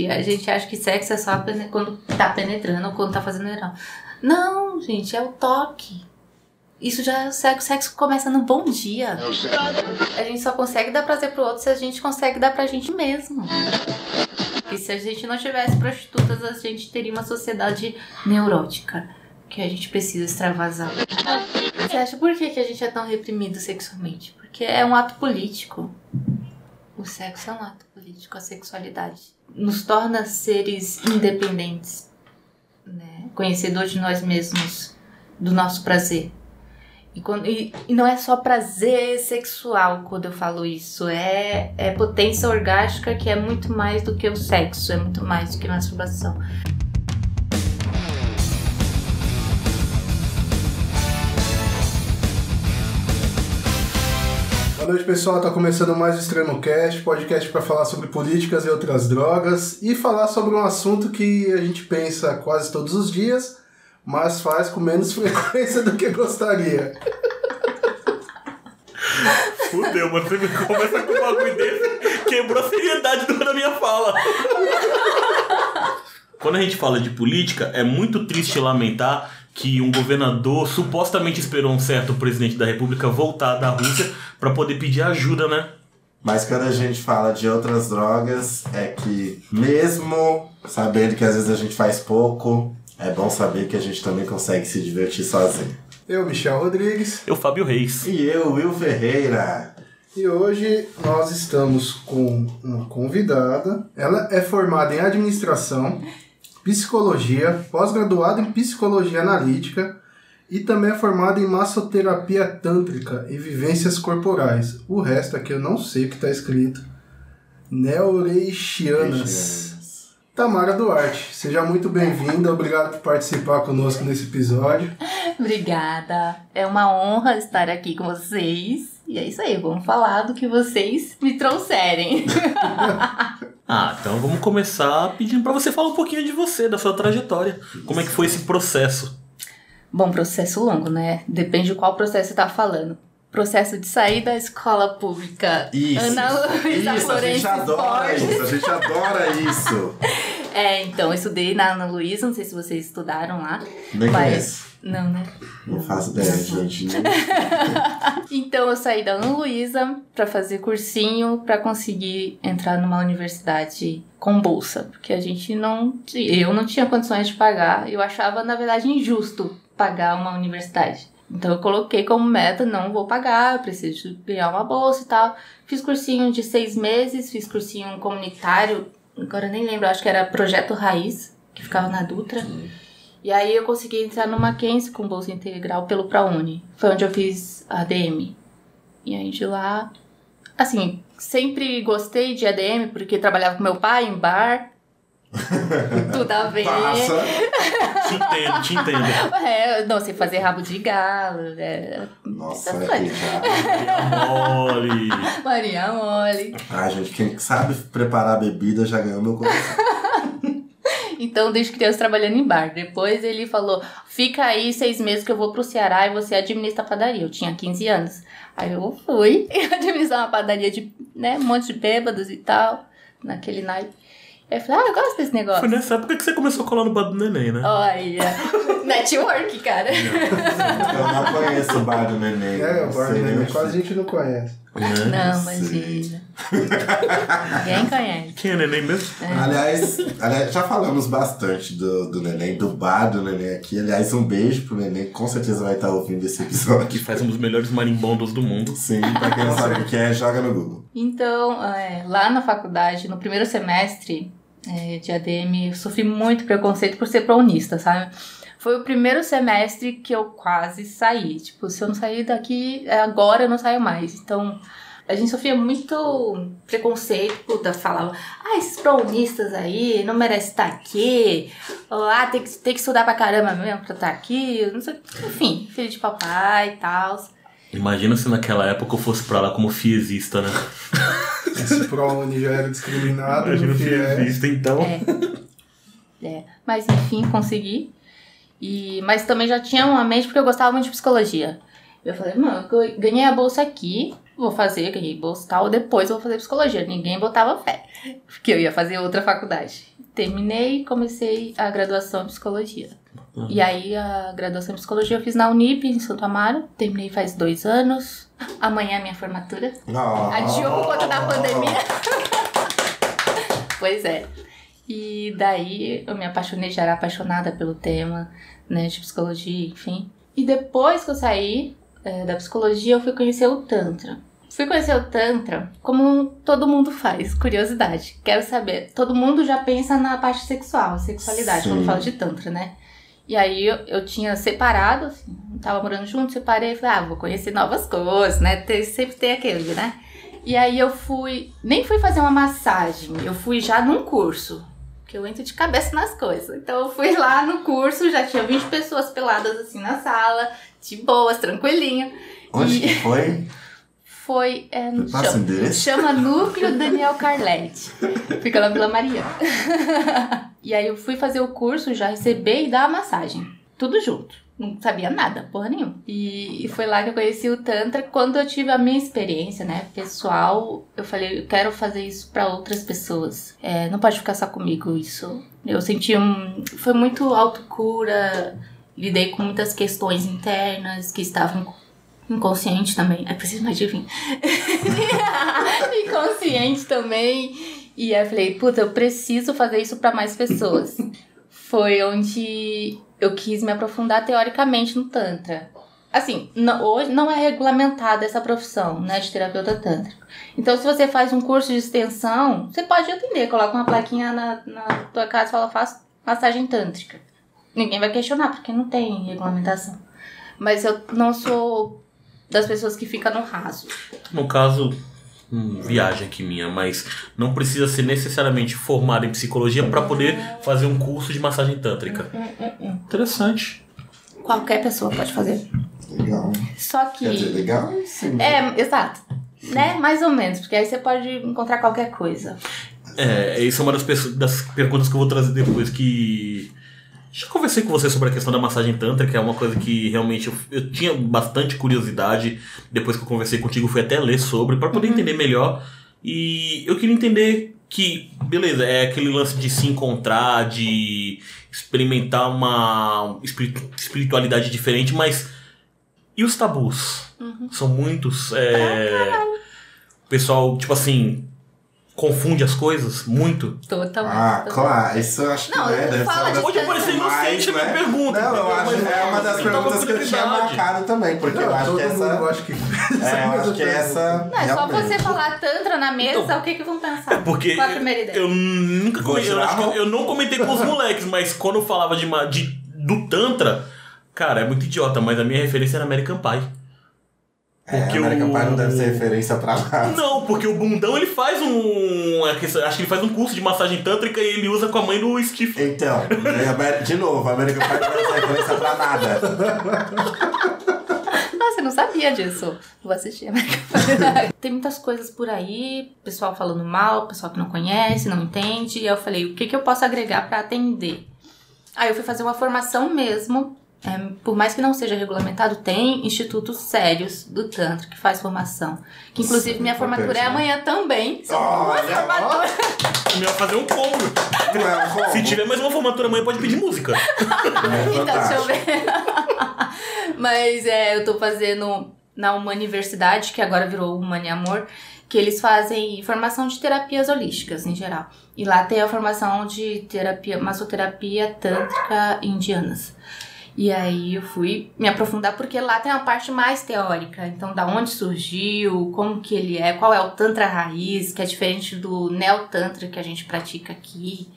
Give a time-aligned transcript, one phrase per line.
[0.00, 0.10] gente.
[0.10, 3.74] A gente acha que sexo é só quando tá penetrando ou quando tá fazendo oral.
[4.22, 6.02] Não, gente, é o toque.
[6.80, 7.58] Isso já é o sexo.
[7.58, 9.18] O sexo começa no bom dia.
[10.18, 12.90] A gente só consegue dar prazer pro outro se a gente consegue dar pra gente
[12.92, 13.44] mesmo.
[14.72, 17.94] E se a gente não tivesse prostitutas, a gente teria uma sociedade
[18.24, 19.08] neurótica.
[19.48, 20.90] Que a gente precisa extravasar.
[21.76, 24.32] Você acha por que, que a gente é tão reprimido sexualmente?
[24.38, 25.90] Porque é um ato político.
[27.00, 29.22] O sexo é um ato político, a sexualidade.
[29.54, 32.10] Nos torna seres independentes,
[32.86, 33.28] né?
[33.34, 34.94] conhecedores de nós mesmos,
[35.38, 36.30] do nosso prazer.
[37.14, 41.90] E, quando- e- e não é só prazer sexual quando eu falo isso, é, é
[41.92, 45.66] potência orgástica que é muito mais do que o sexo, é muito mais do que
[45.68, 46.38] masturbação.
[54.80, 55.42] Boa noite, pessoal.
[55.42, 59.94] Tá começando mais o Extremo Cast, podcast para falar sobre políticas e outras drogas e
[59.94, 63.58] falar sobre um assunto que a gente pensa quase todos os dias,
[64.06, 66.94] mas faz com menos frequência do que gostaria.
[69.70, 70.26] Fudeu, mano.
[70.26, 74.14] Você me começa com um bagulho desse, quebrou a seriedade da minha fala.
[76.40, 81.70] Quando a gente fala de política, é muito triste lamentar que um governador supostamente esperou
[81.70, 85.68] um certo presidente da república voltar da Rússia pra poder pedir ajuda, né?
[86.22, 91.50] Mas quando a gente fala de outras drogas, é que mesmo sabendo que às vezes
[91.50, 95.76] a gente faz pouco, é bom saber que a gente também consegue se divertir sozinho.
[96.08, 98.06] Eu, Michel Rodrigues, Eu, Fábio Reis.
[98.06, 99.74] E eu, Will Ferreira.
[100.16, 103.86] e hoje nós estamos com uma convidada.
[103.94, 106.00] Ela é formada em administração,
[106.70, 109.96] psicologia, pós-graduada em psicologia analítica
[110.48, 114.78] e também é formada em massoterapia tântrica e vivências corporais.
[114.86, 116.80] O resto aqui eu não sei o que está escrito.
[117.68, 119.68] Neureixianas.
[120.32, 124.92] Tamara Duarte, seja muito bem-vinda, obrigado por participar conosco nesse episódio.
[125.40, 126.36] Obrigada.
[126.54, 129.00] É uma honra estar aqui com vocês.
[129.08, 132.26] E é isso aí, vamos falar do que vocês me trouxerem.
[133.72, 137.60] Ah, então vamos começar pedindo pra você falar um pouquinho de você, da sua trajetória.
[137.86, 139.16] Como é que foi esse processo?
[139.92, 141.22] Bom, processo longo, né?
[141.28, 142.98] Depende de qual processo você tá falando.
[143.30, 145.70] Processo de sair da escola pública.
[145.72, 146.04] Isso.
[146.04, 148.30] Ana Luísa isso, a Florencio gente adora Borges.
[148.30, 149.94] isso, a gente adora isso.
[150.52, 153.60] É, então, eu estudei na Ana Luísa, não sei se vocês estudaram lá.
[153.94, 154.69] Nem mas.
[154.82, 155.22] Não, né?
[155.66, 156.86] Não faço ideia, gente.
[158.32, 164.40] Então eu saí da Ana Luísa pra fazer cursinho pra conseguir entrar numa universidade com
[164.40, 167.92] bolsa, porque a gente não, eu não tinha condições de pagar.
[167.92, 171.08] Eu achava na verdade injusto pagar uma universidade.
[171.28, 175.36] Então eu coloquei como meta, não vou pagar, eu preciso ganhar uma bolsa e tal.
[175.66, 178.88] Fiz cursinho de seis meses, fiz cursinho comunitário,
[179.18, 182.44] agora eu nem lembro, acho que era Projeto Raiz, que ficava na Dutra.
[183.22, 186.64] E aí eu consegui entrar no Mackenzie com bolsa integral pelo ProUni.
[186.76, 188.34] Foi onde eu fiz ADM.
[189.04, 189.92] E aí de lá,
[190.56, 194.70] assim, sempre gostei de ADM porque trabalhava com meu pai em bar.
[196.12, 196.64] Tudo a ver.
[196.64, 197.22] Passa.
[198.08, 199.36] Te entendo, te entendo.
[199.46, 201.54] É, não sei fazer rabo de galo.
[201.56, 204.26] É, Nossa, é já.
[204.26, 205.08] Mole.
[205.44, 206.56] Maria mole.
[206.68, 209.84] Ai, gente, quem sabe preparar a bebida já ganhou meu coração.
[211.20, 212.72] Então, desde criança trabalhando em bar.
[212.74, 216.82] Depois ele falou: fica aí seis meses que eu vou pro Ceará e você administra
[216.82, 217.22] a padaria.
[217.22, 218.22] Eu tinha 15 anos.
[218.56, 222.86] Aí eu fui administrar uma padaria de né, um monte de bêbados e tal,
[223.22, 223.90] naquele naipe.
[224.50, 225.60] Aí eu falei: ah, eu gosto desse negócio.
[225.60, 227.60] Foi nessa época que você começou a colar no bar do neném, né?
[227.62, 228.34] Olha,
[228.84, 229.90] network, cara.
[229.92, 232.62] Eu não conheço o bar do neném.
[232.62, 234.54] É, o Bar nem Neném quase a gente não conhece.
[234.74, 236.22] Não, imagina.
[236.52, 238.32] Ninguém conhece.
[238.36, 239.08] Quem é neném mesmo?
[239.42, 243.78] Aliás, aliás, já falamos bastante do, do neném, do bar do neném aqui.
[243.78, 247.02] Aliás, um beijo pro neném, que com certeza vai estar ouvindo esse Que episódio.
[247.04, 248.76] faz um dos melhores marimbondos do mundo.
[248.76, 250.84] Sim, pra quem não sabe o que é, joga no Google.
[250.94, 254.32] Então, é, lá na faculdade, no primeiro semestre
[254.68, 258.12] é, de ADM, eu sofri muito preconceito por ser prounista, sabe?
[258.60, 261.40] Foi o primeiro semestre que eu quase saí.
[261.40, 264.16] Tipo, se eu não sair daqui é, agora, eu não saio mais.
[264.16, 264.60] Então,
[265.08, 267.42] a gente sofria muito preconceito.
[267.46, 268.12] Puta, falava,
[268.44, 271.50] ah, esses prounistas aí não merecem estar aqui.
[271.88, 274.70] Ou, ah, tem que, tem que estudar pra caramba mesmo pra estar aqui.
[274.70, 275.00] Não sei.
[275.26, 277.16] Enfim, filho de papai e tal.
[277.72, 280.50] Imagina se naquela época eu fosse pra lá como fiesista, né?
[281.48, 283.48] Esse ProUni já era discriminado.
[283.48, 284.16] Imagina que é.
[284.16, 284.82] fiesista, então.
[284.82, 285.00] É.
[286.22, 287.90] É, mas enfim, consegui.
[288.60, 291.58] E, mas também já tinha uma mente porque eu gostava muito de psicologia.
[292.04, 296.08] Eu falei, mano, eu ganhei a bolsa aqui, vou fazer, ganhei bolsa e tal, depois
[296.08, 296.84] vou fazer psicologia.
[296.86, 297.84] Ninguém botava fé,
[298.26, 299.86] porque eu ia fazer outra faculdade.
[300.14, 302.90] Terminei e comecei a graduação em psicologia.
[303.48, 306.64] E aí, a graduação em psicologia eu fiz na Unip, em Santo Amaro.
[306.76, 308.28] Terminei faz dois anos.
[308.60, 309.72] Amanhã é minha formatura.
[309.86, 310.32] Oh.
[310.32, 311.78] Adiou por conta da pandemia.
[313.78, 314.26] pois é.
[314.92, 318.28] E daí eu me apaixonei, já era apaixonada pelo tema,
[318.68, 320.10] né, de psicologia, enfim.
[320.36, 324.18] E depois que eu saí é, da psicologia, eu fui conhecer o Tantra.
[324.50, 328.16] Fui conhecer o Tantra como todo mundo faz, curiosidade.
[328.24, 328.90] Quero saber.
[328.92, 331.68] Todo mundo já pensa na parte sexual, sexualidade, Sim.
[331.68, 332.72] quando fala de Tantra, né?
[333.28, 337.52] E aí eu, eu tinha separado, assim, tava morando junto, separei, falei, ah, vou conhecer
[337.52, 338.56] novas coisas, né?
[338.56, 339.94] Tem, sempre tem aquele, né?
[340.44, 344.66] E aí eu fui, nem fui fazer uma massagem, eu fui já num curso,
[345.10, 346.56] que eu entro de cabeça nas coisas.
[346.56, 350.48] Então eu fui lá no curso, já tinha 20 pessoas peladas assim na sala,
[350.80, 352.12] de boas, tranquilinho.
[352.52, 353.46] Onde E- que foi?
[354.04, 355.80] Foi, é, no, Passa chama, endereço?
[355.80, 357.90] chama Núcleo Daniel Carletti.
[358.40, 359.24] Fica na Vila Maria.
[360.62, 363.50] e aí eu fui fazer o curso, já receber e dar a massagem.
[363.76, 364.36] Tudo junto.
[364.60, 365.94] Não sabia nada, porra nenhuma.
[366.06, 368.02] E, e foi lá que eu conheci o Tantra.
[368.02, 372.46] Quando eu tive a minha experiência, né, pessoal, eu falei, eu quero fazer isso pra
[372.46, 373.56] outras pessoas.
[373.62, 375.42] É, não pode ficar só comigo isso.
[375.64, 376.62] Eu senti um.
[376.76, 378.58] Foi muito autocura.
[378.98, 381.74] Lidei com muitas questões internas que estavam
[382.28, 383.24] inconsciente também.
[383.26, 384.04] É preciso mais de vinho.
[386.04, 387.56] inconsciente também.
[387.96, 390.98] E aí eu falei, puta, eu preciso fazer isso pra mais pessoas.
[391.48, 395.70] Foi onde eu quis me aprofundar teoricamente no Tantra.
[396.12, 400.20] Assim, não- hoje não é regulamentada essa profissão, né, de terapeuta tântrico.
[400.58, 404.60] Então, se você faz um curso de extensão, você pode atender, coloca uma plaquinha na,
[404.66, 404.82] na
[405.12, 407.20] tua casa e fala, faço massagem tântrica.
[407.76, 409.98] Ninguém vai questionar, porque não tem regulamentação.
[410.58, 412.04] Mas eu não sou
[412.50, 413.86] das pessoas que ficam no raso.
[414.32, 414.90] No caso,
[415.52, 417.06] hum, viagem aqui minha, mas
[417.36, 422.30] não precisa ser necessariamente formado em psicologia para poder fazer um curso de massagem tântrica.
[422.80, 423.84] Interessante.
[424.42, 425.68] Qualquer pessoa pode fazer.
[426.10, 426.52] Legal.
[426.76, 427.52] Só Quer dizer, que.
[427.52, 427.92] legal?
[428.04, 428.40] Sim.
[428.40, 429.20] É, exato.
[429.62, 429.94] Né?
[429.94, 432.56] Mais ou menos, porque aí você pode encontrar qualquer coisa.
[433.16, 436.72] É, isso é uma das, das perguntas que eu vou trazer depois que.
[437.32, 440.48] Já conversei com você sobre a questão da massagem tântrica, é uma coisa que realmente
[440.48, 442.60] eu, eu tinha bastante curiosidade.
[442.90, 445.86] Depois que eu conversei contigo, fui até ler sobre, para poder entender melhor.
[446.24, 451.40] E eu queria entender que, beleza, é aquele lance de se encontrar, de
[451.70, 455.50] experimentar uma espiritu- espiritualidade diferente, mas.
[456.36, 457.26] E os tabus?
[457.70, 458.52] São muitos.
[458.52, 459.44] É...
[460.24, 461.48] O pessoal, tipo assim,
[462.20, 463.78] confunde as coisas muito.
[463.88, 464.36] Totalmente.
[464.36, 464.74] Ah, totalmente.
[464.74, 466.78] claro, isso eu acho que Não, né, não deve ser fala uma de das Hoje
[466.78, 467.92] eu parecia mais, inocente a minha né?
[467.94, 468.40] pergunta.
[468.42, 471.58] Não, eu acho que Mas é uma das perguntas que eu tinha marcado também, porque
[471.58, 472.34] eu acho todo que mundo, essa.
[472.34, 472.72] eu acho que
[473.24, 474.48] É, eu acho que essa.
[474.52, 477.42] Não, é só você falar tantra na mesa, Então, o que que vão pensar?
[477.42, 478.36] Porque Qual a primeira ideia?
[478.36, 482.26] eu nunca comentei, eu, que não comentei com os moleques, mas quando eu falava de,
[482.50, 483.86] de- do Tantra,
[484.34, 486.79] cara, é muito idiota, mas a minha referência era American Pie.
[487.92, 490.08] É, Porque American o- Pie não deve ser referência pra nada.
[490.08, 492.44] Não, porque o bundão ele faz um.
[492.44, 495.18] Acho que ele faz um curso de massagem tântrica e ele usa com a mãe
[495.18, 495.82] do Steve.
[495.82, 496.22] Então,
[496.80, 499.40] é, de novo, American Pie não deve ser referência pra nada.
[501.58, 502.76] Nossa, eu não sabia disso.
[503.02, 504.52] Vou assistir American Pie.
[504.60, 508.98] Tem muitas coisas por aí, pessoal falando mal, pessoal que não conhece, não entende.
[509.00, 511.26] E eu falei, o que, que eu posso agregar pra atender?
[511.96, 513.76] Aí eu fui fazer uma formação mesmo.
[514.02, 518.98] É, por mais que não seja regulamentado, tem institutos sérios do Tantra que faz formação.
[519.34, 520.46] Que inclusive Sim, minha formatura é né?
[520.46, 521.44] amanhã também.
[521.44, 522.70] São duas formaturas.
[523.36, 524.16] Me vai fazer um combo.
[524.74, 525.32] Não é um combo.
[525.32, 527.12] Se tiver mais uma formatura amanhã, pode pedir música.
[527.14, 527.20] É
[528.22, 528.80] Então, deixa eu ver.
[530.38, 534.86] Mas é, eu tô fazendo na uma universidade, que agora virou Humane Amor,
[535.28, 538.30] que eles fazem formação de terapias holísticas em geral.
[538.56, 543.14] E lá tem a formação de terapia, massoterapia tântrica indianas.
[543.76, 547.46] E aí eu fui me aprofundar porque lá tem uma parte mais teórica.
[547.46, 551.44] Então, da onde surgiu, como que ele é, qual é o tantra raiz, que é
[551.44, 554.48] diferente do neo-tantra que a gente pratica aqui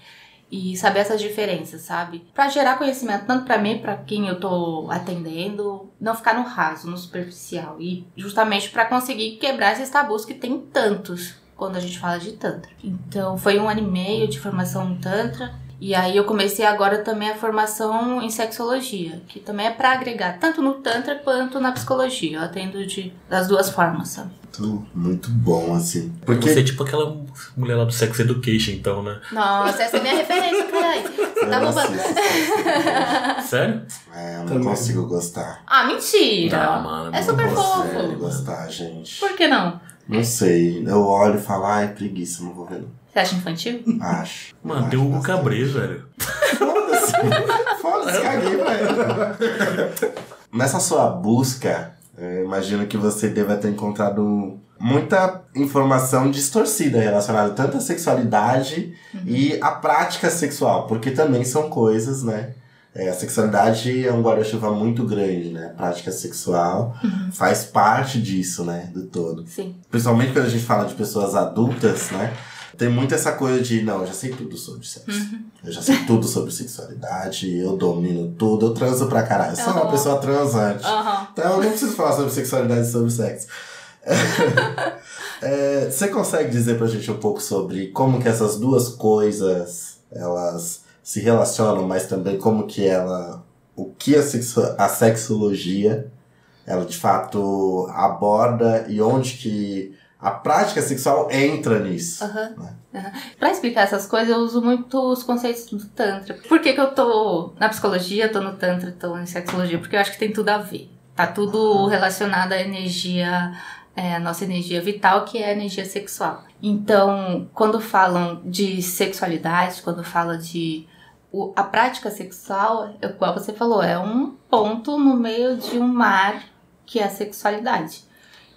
[0.52, 2.28] e saber essas diferenças, sabe?
[2.32, 6.90] Pra gerar conhecimento tanto pra mim, pra quem eu tô atendendo, não ficar no raso,
[6.90, 11.98] no superficial e justamente pra conseguir quebrar esses tabus que tem tantos quando a gente
[11.98, 12.72] fala de tantra.
[12.84, 15.56] Então, foi um ano e meio de formação tantra
[15.86, 20.40] E aí eu comecei agora também a formação em sexologia, que também é para agregar
[20.40, 22.38] tanto no tantra quanto na psicologia.
[22.38, 24.32] Eu atendo de, das duas formas, sabe?
[24.58, 26.14] Muito, muito bom, assim.
[26.26, 27.18] Porque Você é tipo aquela
[27.58, 29.20] mulher lá do Sex Education, então, né?
[29.34, 31.02] Nossa, essa é minha referência, caralho.
[31.02, 31.96] Você eu tá roubando.
[32.00, 33.50] assisto.
[33.50, 33.82] Sério?
[34.16, 34.64] É, eu não Também.
[34.64, 35.64] consigo gostar.
[35.68, 36.64] Ah, mentira.
[36.66, 38.16] Não, mano, é não super Não consigo fofo.
[38.20, 39.20] gostar, gente.
[39.20, 39.82] Por que não?
[40.08, 40.82] Não sei.
[40.88, 43.03] Eu olho e falo, ai, preguiça, não vou ver não.
[43.14, 43.84] Você acha infantil?
[44.02, 44.56] Acho.
[44.64, 45.22] Mano, tem o Hugo.
[45.22, 46.04] Cabré, velho.
[46.58, 47.12] Foda-se.
[47.80, 50.14] Foda-se, caguei pra ele.
[50.52, 57.78] Nessa sua busca, eu imagino que você deva ter encontrado muita informação distorcida relacionada tanto
[57.78, 62.56] à sexualidade e à prática sexual, porque também são coisas, né?
[62.96, 65.72] É, a sexualidade é um guarda-chuva muito grande, né?
[65.72, 66.96] A prática sexual
[67.32, 68.90] faz parte disso, né?
[68.94, 69.48] Do todo.
[69.48, 69.76] Sim.
[69.90, 72.34] Principalmente quando a gente fala de pessoas adultas, né?
[72.78, 75.30] Tem muito essa coisa de, não, eu já sei tudo sobre sexo.
[75.64, 79.52] Eu já sei tudo sobre sexualidade, eu domino tudo, eu transo pra caralho.
[79.52, 79.92] Eu sou uma Aham.
[79.92, 80.84] pessoa transante.
[80.86, 81.28] Aham.
[81.32, 83.48] Então eu não preciso falar sobre sexualidade e sobre sexo.
[85.42, 90.84] É, você consegue dizer pra gente um pouco sobre como que essas duas coisas, elas
[91.04, 93.44] se relacionam, mas também como que ela...
[93.76, 96.10] O que a, sexo, a sexologia,
[96.66, 102.24] ela de fato aborda e onde que a prática sexual entra nisso.
[102.24, 102.56] Aham.
[102.96, 103.12] aham.
[103.38, 106.36] Pra explicar essas coisas, eu uso muito os conceitos do Tantra.
[106.48, 109.78] Por que, que eu tô na psicologia, tô no Tantra, tô em sexologia?
[109.80, 110.90] Porque eu acho que tem tudo a ver.
[111.14, 113.52] Tá tudo relacionado à energia,
[113.96, 116.46] é, a nossa energia vital, que é a energia sexual.
[116.62, 120.88] Então, quando falam de sexualidade, quando fala de
[121.56, 126.44] a prática sexual, é igual você falou, é um ponto no meio de um mar
[126.86, 128.04] que é a sexualidade.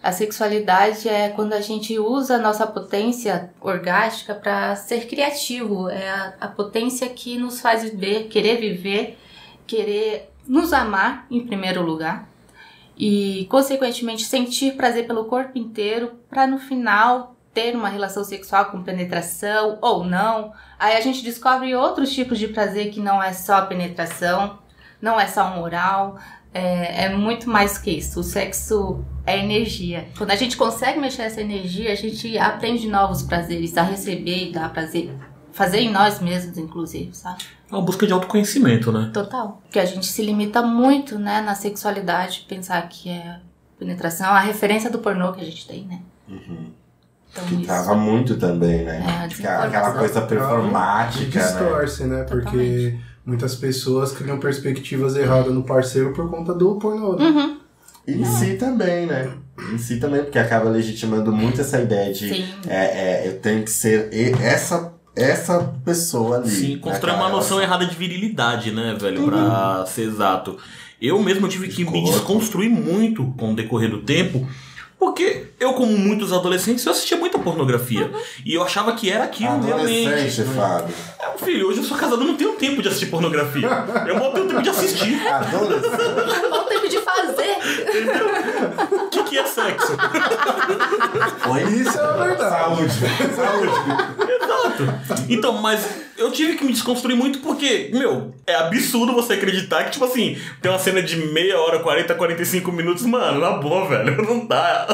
[0.06, 5.88] A sexualidade é quando a gente usa a nossa potência orgástica para ser criativo.
[5.88, 9.18] É a, a potência que nos faz viver, querer viver,
[9.66, 12.28] querer nos amar em primeiro lugar
[12.96, 18.84] e, consequentemente, sentir prazer pelo corpo inteiro para no final ter uma relação sexual com
[18.84, 20.52] penetração ou não.
[20.78, 24.60] Aí a gente descobre outros tipos de prazer que não é só penetração,
[25.02, 26.16] não é só um oral,
[26.56, 28.20] é, é muito mais que isso.
[28.20, 30.08] O sexo é energia.
[30.16, 34.52] Quando a gente consegue mexer essa energia, a gente aprende novos prazeres a receber e
[34.52, 35.10] dar prazer.
[35.52, 37.44] Fazer em nós mesmos, inclusive, sabe?
[37.70, 39.10] É uma busca de autoconhecimento, né?
[39.12, 39.60] Total.
[39.62, 43.40] Porque a gente se limita muito, né, na sexualidade, pensar que é
[43.78, 46.00] penetração, a referência do pornô que a gente tem, né?
[46.28, 46.72] Uhum.
[47.30, 47.66] Então, Que isso.
[47.66, 49.02] tava muito também, né?
[49.06, 51.46] É, aquela coisa performática, né?
[51.46, 52.22] distorce, né?
[52.24, 57.16] Porque muitas pessoas criam perspectivas erradas no parceiro por conta do pornô.
[57.16, 57.24] né?
[57.24, 57.58] Uhum.
[58.06, 59.32] E em si também, né?
[59.72, 62.32] Em si também, porque acaba legitimando muito essa ideia de
[62.68, 64.08] é, é, eu tenho que ser
[64.40, 66.48] essa, essa pessoa ali.
[66.50, 69.24] Sim, constrói uma noção errada de virilidade, né, velho?
[69.24, 70.56] Pra ser exato.
[71.02, 74.46] Eu mesmo tive que me desconstruir muito com o decorrer do tempo.
[74.98, 78.10] Porque eu, como muitos adolescentes, eu assistia muita pornografia.
[78.44, 80.42] E eu achava que era aquilo realmente.
[80.42, 80.94] Fábio.
[81.20, 83.68] É, filho, hoje eu sou casado, eu não tenho tempo de assistir pornografia.
[84.08, 85.26] Eu mal tenho tempo de assistir.
[85.26, 85.86] Adolescente.
[86.56, 87.56] O tempo de fazer?
[88.92, 89.92] O que, que é sexo?
[91.80, 92.50] Isso é a verdade.
[92.50, 93.34] Saúde.
[93.34, 94.32] Saúde.
[94.32, 95.26] Exato.
[95.28, 99.92] Então, mas eu tive que me desconstruir muito porque, meu, é absurdo você acreditar que,
[99.92, 104.16] tipo assim, tem uma cena de meia hora, 40, 45 minutos, mano, na boa, velho,
[104.24, 104.85] não dá.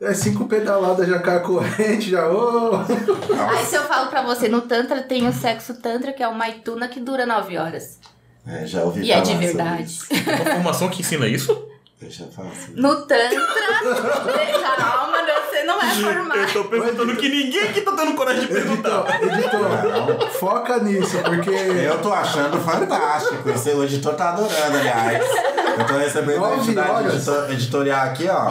[0.00, 2.28] É cinco pedaladas já cai a corrente, já.
[2.28, 2.76] ô.
[2.76, 6.34] Aí se eu falo pra você, no Tantra tem o sexo Tantra, que é o
[6.34, 7.98] Maituna, que dura 9 horas.
[8.46, 9.82] É, já ouvi E é de sobre verdade.
[9.82, 10.06] isso.
[10.40, 11.66] Uma formação que ensina isso?
[12.00, 13.38] Eu já falo sobre No Tantra,
[14.76, 15.18] calma,
[15.50, 16.38] você não é formado.
[16.38, 19.22] Eu tô perguntando que ninguém aqui tá tendo coragem de Editor, perguntar.
[19.22, 21.50] editor, foca nisso, porque.
[21.50, 23.48] Eu tô achando fantástico.
[23.50, 25.24] Esse, o editor tá adorando, aliás.
[25.78, 28.50] Eu tô recebendo a Nove editor- editorial aqui, ó.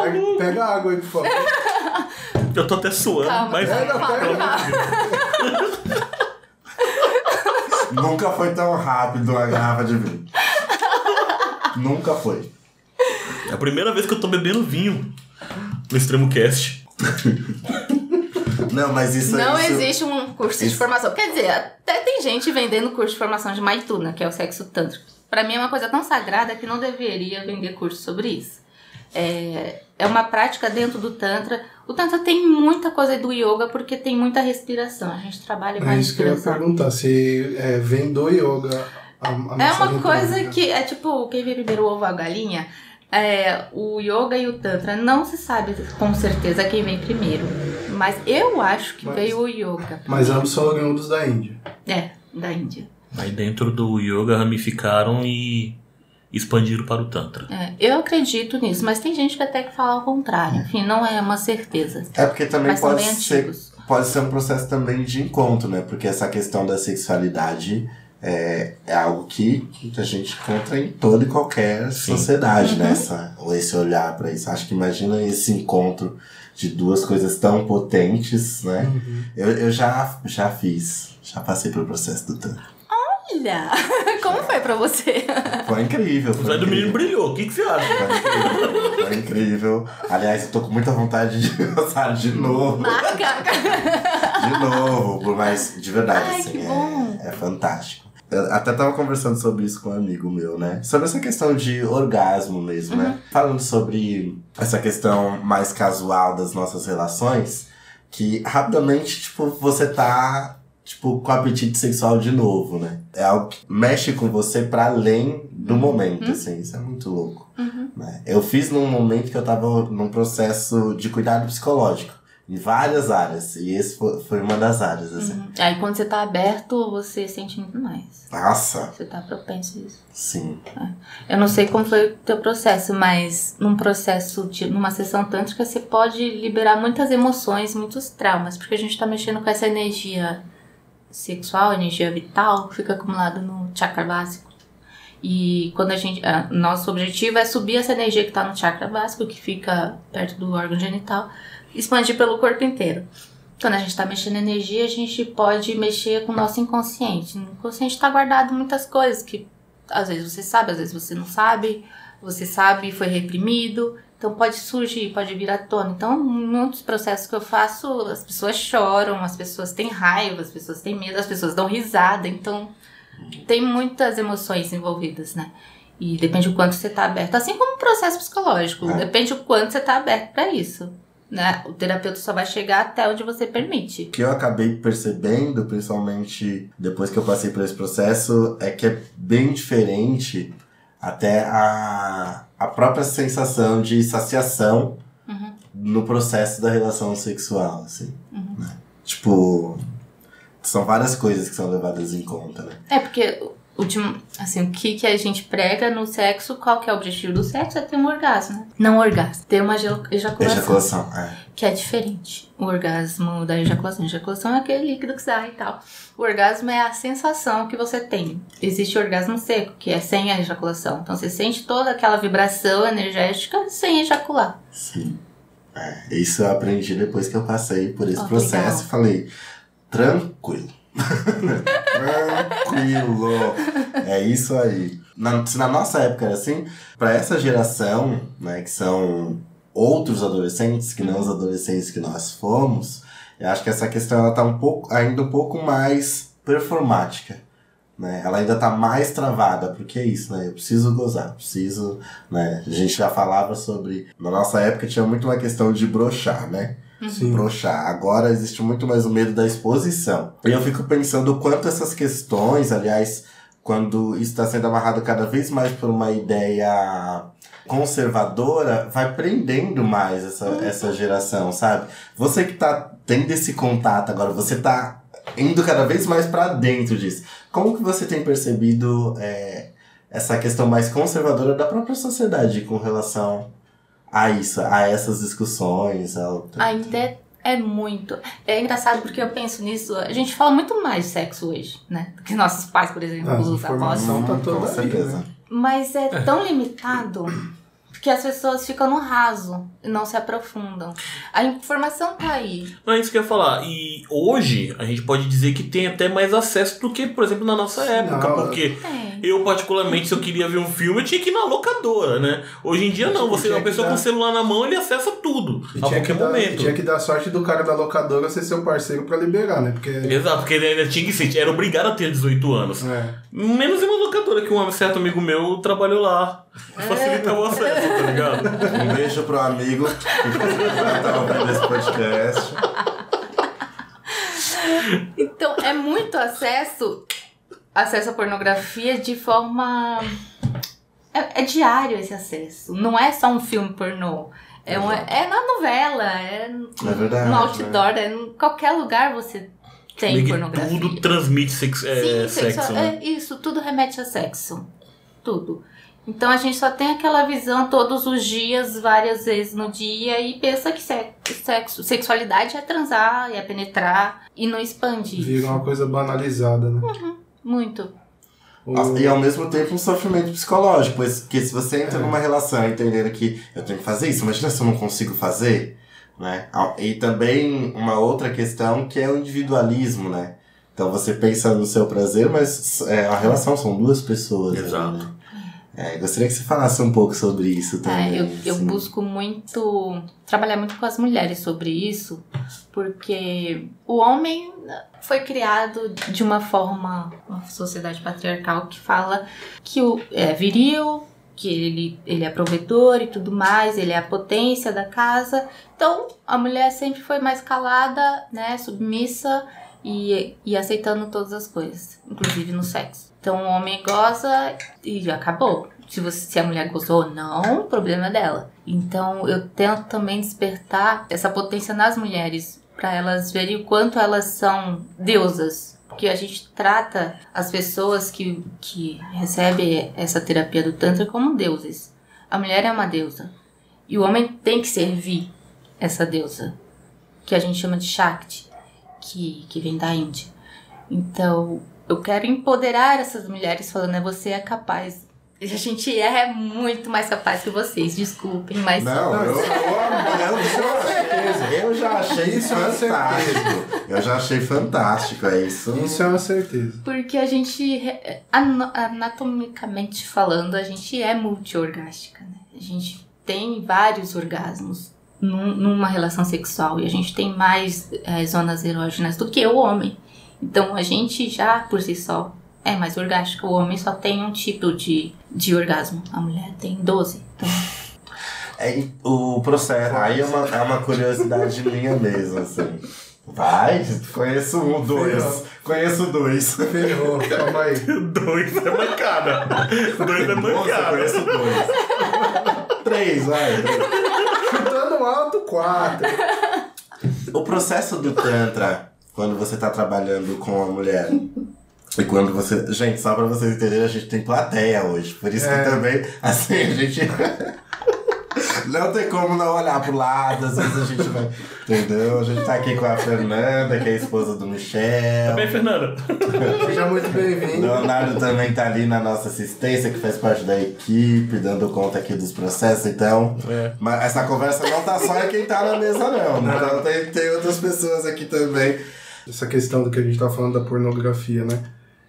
[0.00, 1.28] Pega, pega água aí, por favor.
[2.54, 3.68] Eu tô até suando, Calma, mas.
[3.70, 4.36] É, calma, não, pega.
[4.36, 4.56] calma.
[7.92, 10.24] Nunca foi tão rápido a garrafa de vinho.
[11.76, 12.50] Nunca foi.
[13.50, 15.12] É a primeira vez que eu tô bebendo vinho
[15.90, 16.86] no Extremo Cast.
[18.72, 21.12] Não, mas isso Não isso, existe um curso de isso- formação.
[21.12, 24.64] Quer dizer, até tem gente vendendo curso de formação de Maituna, que é o sexo
[24.66, 25.04] tântrico.
[25.28, 28.61] Pra mim é uma coisa tão sagrada que não deveria vender curso sobre isso.
[29.14, 31.60] É, é uma prática dentro do Tantra.
[31.86, 35.10] O Tantra tem muita coisa do yoga porque tem muita respiração.
[35.12, 36.90] A gente trabalha É mais isso que eu ia perguntar.
[36.90, 38.84] Se é, vem do yoga
[39.20, 40.50] a, a É uma coisa tântrica.
[40.50, 42.66] que é tipo, quem vê primeiro o ovo ou a galinha,
[43.10, 47.44] é, o yoga e o tantra não se sabe com certeza quem vem primeiro.
[47.90, 50.02] Mas eu acho que Mas- veio o yoga.
[50.06, 51.56] Mas ambos são oriundos da Índia.
[51.86, 52.88] É, da Índia.
[53.18, 55.76] Aí dentro do yoga ramificaram e
[56.32, 57.46] expandiram para o Tantra.
[57.50, 60.60] É, eu acredito nisso, mas tem gente que até que fala o contrário.
[60.62, 62.04] Enfim, não é uma certeza.
[62.14, 63.72] É porque também Mas são pode bem ser, antigos.
[63.86, 65.82] pode ser um processo também de encontro, né?
[65.86, 67.88] Porque essa questão da sexualidade
[68.22, 72.12] é, é algo que, que a gente encontra em toda e qualquer Sim.
[72.16, 72.78] sociedade, Uhum.
[72.78, 72.92] né?
[72.92, 74.48] Essa, ou esse olhar para isso.
[74.48, 76.16] Acho que imagina esse encontro
[76.54, 78.86] de duas coisas tão potentes, né?
[79.36, 82.62] Eu, eu já, já fiz, já passei pelo processo do tanto.
[83.30, 83.70] Olha,
[84.22, 85.24] como foi pra você?
[85.66, 86.32] Foi incrível.
[86.32, 87.30] O Foi Zé do Menino brilhou.
[87.30, 87.86] O que, que você acha?
[87.86, 89.06] Foi incrível.
[89.06, 89.88] Foi incrível.
[90.10, 92.78] Aliás, eu tô com muita vontade de gostar de novo.
[92.78, 93.42] Marca!
[94.48, 97.16] De novo, mas de verdade, Ai, assim, que bom.
[97.22, 98.10] é, é fantástico.
[98.30, 100.80] Eu até tava conversando sobre isso com um amigo meu, né?
[100.82, 103.02] Sobre essa questão de orgasmo mesmo, Uhum.
[103.02, 103.18] né?
[103.30, 107.68] Falando sobre essa questão mais casual das nossas relações,
[108.10, 113.00] que rapidamente, tipo, você tá, tipo, com apetite sexual de novo, né?
[113.14, 116.58] É algo que mexe com você para além do momento, assim.
[116.60, 117.50] Isso é muito louco.
[117.58, 117.90] Uhum.
[117.96, 118.22] né?
[118.26, 122.20] Eu fiz num momento que eu tava num processo de cuidado psicológico.
[122.48, 123.54] Em várias áreas.
[123.56, 125.34] E esse foi, uma das áreas, assim.
[125.34, 125.48] Uhum.
[125.58, 128.26] Aí quando você tá aberto, você sente muito mais.
[128.32, 130.00] Nossa, Você tá propenso a isso.
[130.12, 130.58] sim.
[131.28, 135.64] Eu não sei como foi o teu processo, mas num processo, de, numa sessão tântrica,
[135.64, 140.42] você pode liberar muitas emoções, muitos traumas, porque a gente tá mexendo com essa energia
[141.12, 144.50] sexual, energia vital, fica acumulada no chakra básico.
[145.22, 146.24] E quando a gente.
[146.24, 150.34] ah, nosso objetivo é subir essa energia que tá no chakra básico, que fica perto
[150.36, 151.30] do órgão genital,
[151.74, 153.06] expandir pelo corpo inteiro.
[153.60, 157.38] Quando a gente tá mexendo energia, a gente pode mexer com o nosso inconsciente.
[157.38, 159.46] No inconsciente tá guardado muitas coisas que
[159.88, 161.84] às vezes você sabe, às vezes você não sabe,
[162.20, 165.90] você sabe foi reprimido, então pode surgir, pode vir à tona.
[165.90, 170.80] Então, muitos processos que eu faço, as pessoas choram, as pessoas têm raiva, as pessoas
[170.80, 172.68] têm medo, as pessoas dão risada, então
[173.48, 175.50] tem muitas emoções envolvidas, né?
[175.98, 178.98] E depende do quanto você tá aberto, assim como o processo psicológico, É.
[178.98, 180.88] depende do quanto você tá aberto para isso.
[181.28, 181.62] Né?
[181.66, 184.02] O terapeuta só vai chegar até onde você permite.
[184.02, 188.86] O que eu acabei percebendo, principalmente depois que eu passei por esse processo, é que
[188.86, 190.54] é bem diferente
[191.02, 194.96] até a, a própria sensação de saciação
[195.28, 195.52] Uhum.
[195.72, 198.12] no processo da relação sexual, assim.
[198.32, 198.56] Uhum.
[198.58, 198.76] né?
[199.04, 199.78] Tipo,
[200.60, 202.72] são várias coisas que são levadas em conta, né?
[202.90, 203.40] É porque
[204.38, 207.42] assim, o que, que a gente prega no sexo, qual que é o objetivo do
[207.42, 207.78] sexo?
[207.78, 208.66] É ter um orgasmo, né?
[208.78, 211.36] Não orgasmo, ter uma ejaculação, Ejaculação, é.
[211.54, 212.52] que é diferente.
[212.58, 214.04] O orgasmo da ejaculação.
[214.04, 215.80] A ejaculação é aquele líquido que sai e tal.
[216.16, 218.40] O orgasmo é a sensação que você tem.
[218.60, 221.00] Existe orgasmo seco, que é sem a ejaculação.
[221.02, 224.60] Então você sente toda aquela vibração energética sem ejacular.
[224.70, 225.18] Sim.
[225.74, 228.80] É, isso eu aprendi depois que eu passei por esse processo legal.
[228.80, 229.28] e falei,
[229.90, 230.81] tranquilo.
[232.64, 233.30] tranquilo.
[234.06, 235.00] É isso aí.
[235.16, 236.66] Na, se na nossa época era assim,
[236.98, 239.38] para essa geração, né, que são
[239.74, 243.02] outros adolescentes, que não os adolescentes que nós fomos,
[243.38, 247.36] eu acho que essa questão ela tá um pouco, ainda um pouco mais performática.
[247.98, 248.22] Né?
[248.24, 250.48] Ela ainda tá mais travada, porque é isso, né?
[250.48, 252.00] Eu preciso gozar, preciso,
[252.30, 252.64] né?
[252.66, 254.08] A gente já falava sobre.
[254.18, 256.76] Na nossa época tinha muito uma questão de brochar, né?
[257.08, 257.32] Sim.
[257.32, 257.86] brochar.
[257.86, 260.34] Agora existe muito mais o medo da exposição.
[260.44, 263.24] E eu fico pensando o quanto essas questões, aliás,
[263.62, 267.24] quando isso está sendo amarrado cada vez mais por uma ideia
[267.66, 271.86] conservadora, vai prendendo mais essa, essa geração, sabe?
[272.16, 275.02] Você que tá tendo esse contato agora, você tá
[275.36, 277.22] indo cada vez mais para dentro disso.
[277.50, 279.70] Como que você tem percebido é,
[280.10, 283.50] essa questão mais conservadora da própria sociedade com relação
[284.12, 286.16] a isso, a essas discussões?
[286.16, 286.48] Ao...
[286.58, 288.16] Ainda é, é muito.
[288.46, 289.96] É engraçado porque eu penso nisso.
[289.96, 292.12] A gente fala muito mais de sexo hoje, né?
[292.16, 294.02] Do que nossos pais, por exemplo, Ah, os avós.
[294.04, 295.16] tá toda com aí, certeza.
[295.18, 295.24] né?
[295.50, 297.26] Mas é tão limitado
[298.02, 300.92] que as pessoas ficam no raso e não se aprofundam.
[301.32, 302.74] A informação tá aí.
[302.84, 303.62] Não é isso que eu ia falar.
[303.64, 307.44] E hoje a gente pode dizer que tem até mais acesso do que, por exemplo,
[307.46, 308.28] na nossa época.
[308.28, 309.20] Não, porque Tem.
[309.22, 312.42] eu, particularmente, se eu queria ver um filme, eu tinha que ir na locadora, né?
[312.64, 313.28] Hoje em dia não.
[313.30, 315.62] Você, Tinha uma pessoa dar- com o celular na mão, ele acessa tudo.
[315.72, 316.56] E A qualquer dar, momento.
[316.58, 319.70] tinha que dar sorte do cara da locadora ser seu parceiro pra liberar, né?
[319.70, 319.90] Porque.
[319.90, 322.84] Exato, porque ele ainda tinha que ser, era obrigado a ter 18 anos.
[322.84, 323.14] É.
[323.30, 326.40] Menos em uma locadora que um certo amigo meu trabalhou lá.
[326.76, 328.48] Facilitava o acesso, tá ligado?
[328.90, 332.54] Um beijo pro amigo que tá ouvindo esse podcast.
[335.16, 337.04] Então é muito acesso
[337.74, 340.00] acesso à pornografia de forma.
[341.14, 342.74] É, é diário esse acesso.
[342.74, 344.30] Não é só um filme pornô.
[344.64, 346.50] É, uma, é na novela, é,
[346.86, 349.50] É verdade, no outdoor, é em qualquer lugar você
[349.98, 350.80] tem Meio pornografia.
[350.80, 352.98] tudo transmite sex, é, Sim, sexo, sexo- né?
[353.02, 354.66] é isso, tudo remete a sexo.
[355.24, 355.64] Tudo.
[356.06, 360.38] Então a gente só tem aquela visão todos os dias, várias vezes no dia, e
[360.40, 361.06] pensa que se-
[361.44, 365.22] sexo, sexualidade é transar, é penetrar e não expande.
[365.22, 366.80] Vira uma coisa banalizada, né?
[367.44, 367.88] Muito.
[368.66, 372.18] O- Nossa, E ao mesmo tempo um sofrimento psicológico, pois que se você entra numa
[372.18, 375.78] relação entendendo que eu tenho que fazer isso, imagina se eu não consigo fazer,
[376.18, 376.48] né?
[376.52, 380.34] Ah, E também uma outra questão que é o individualismo, né?
[380.74, 384.56] Então você pensa no seu prazer, mas é, a relação são duas pessoas.
[384.56, 384.96] ali, Exato.
[384.98, 385.08] né?
[385.74, 388.18] É, gostaria que você falasse um pouco sobre isso também.
[388.18, 388.66] É, eu, eu assim.
[388.66, 392.22] busco muito trabalhar muito com as mulheres sobre isso,
[392.70, 394.52] porque o homem
[395.00, 399.26] foi criado de uma forma, uma sociedade patriarcal que fala
[399.64, 401.04] que o é viril,
[401.34, 405.48] que ele, ele é provedor e tudo mais, ele é a potência da casa.
[405.74, 409.46] Então a mulher sempre foi mais calada, né, submissa
[409.82, 413.11] e, e aceitando todas as coisas, inclusive no sexo.
[413.22, 415.68] Então o homem goza e acabou.
[415.88, 418.50] Se, você, se a mulher gozou ou não, o problema é dela.
[418.66, 424.24] Então eu tento também despertar essa potência nas mulheres para elas verem o quanto elas
[424.24, 425.78] são deusas.
[425.86, 431.94] Porque a gente trata as pessoas que, que recebem essa terapia do Tantra como deuses.
[432.28, 433.30] A mulher é uma deusa.
[433.88, 435.30] E o homem tem que servir
[435.78, 436.54] essa deusa,
[437.24, 438.50] que a gente chama de Shakti,
[439.00, 440.26] que, que vem da Índia.
[440.90, 441.60] Então,
[441.92, 445.06] eu quero empoderar essas mulheres falando, é você é capaz.
[445.40, 450.38] E a gente é muito mais capaz que vocês, desculpem, mas Não, eu, eu, eu,
[451.52, 453.40] eu, eu já achei Isso é uma fantástico.
[453.88, 455.76] Eu já achei fantástico, é isso.
[455.84, 456.80] Isso é uma certeza.
[456.84, 457.82] porque a gente,
[458.30, 462.36] anatomicamente falando, a gente é multiorgástica, né?
[462.56, 468.24] A gente tem vários orgasmos num- numa relação sexual e a gente tem mais eh,
[468.26, 469.96] zonas erógenas do que o homem.
[470.42, 473.46] Então a gente já, por si só, é mais orgástico.
[473.46, 477.22] O homem só tem um tipo de, de orgasmo, a mulher tem 12.
[477.36, 477.48] Então,
[478.58, 482.78] É, o processo, aí é uma, é uma curiosidade minha mesmo, assim.
[483.26, 485.44] Vai, conheço um, dois.
[485.62, 486.54] Conheço dois.
[486.54, 487.76] Ferrou, calma aí.
[488.10, 489.46] Dois é mancada.
[489.96, 490.88] Dois é Nossa, mancada.
[490.90, 491.66] conheço dois.
[492.82, 493.56] Três, vai.
[494.50, 496.06] Chutando alto, quatro.
[497.32, 501.08] O processo do Tantra, quando você tá trabalhando com a mulher.
[501.98, 502.72] E quando você.
[502.72, 505.12] Gente, só pra vocês entenderem, a gente tem plateia hoje.
[505.12, 505.58] Por isso É.
[505.62, 507.00] que também, assim, a gente.
[508.68, 511.28] Não tem como não olhar pro lado, às vezes a gente vai.
[511.68, 512.20] Entendeu?
[512.20, 515.30] A gente tá aqui com a Fernanda, que é a esposa do Michel.
[515.30, 515.94] Tá bem, Fernanda?
[516.66, 517.60] Seja muito bem-vindo.
[517.60, 522.14] Leonardo também tá ali na nossa assistência, que faz parte da equipe, dando conta aqui
[522.14, 523.36] dos processos, então.
[523.50, 523.72] É.
[523.78, 526.38] Mas essa conversa não tá só em quem tá na mesa, não.
[526.38, 528.78] Então tem, tem outras pessoas aqui também.
[529.28, 531.62] Essa questão do que a gente tá falando da pornografia, né?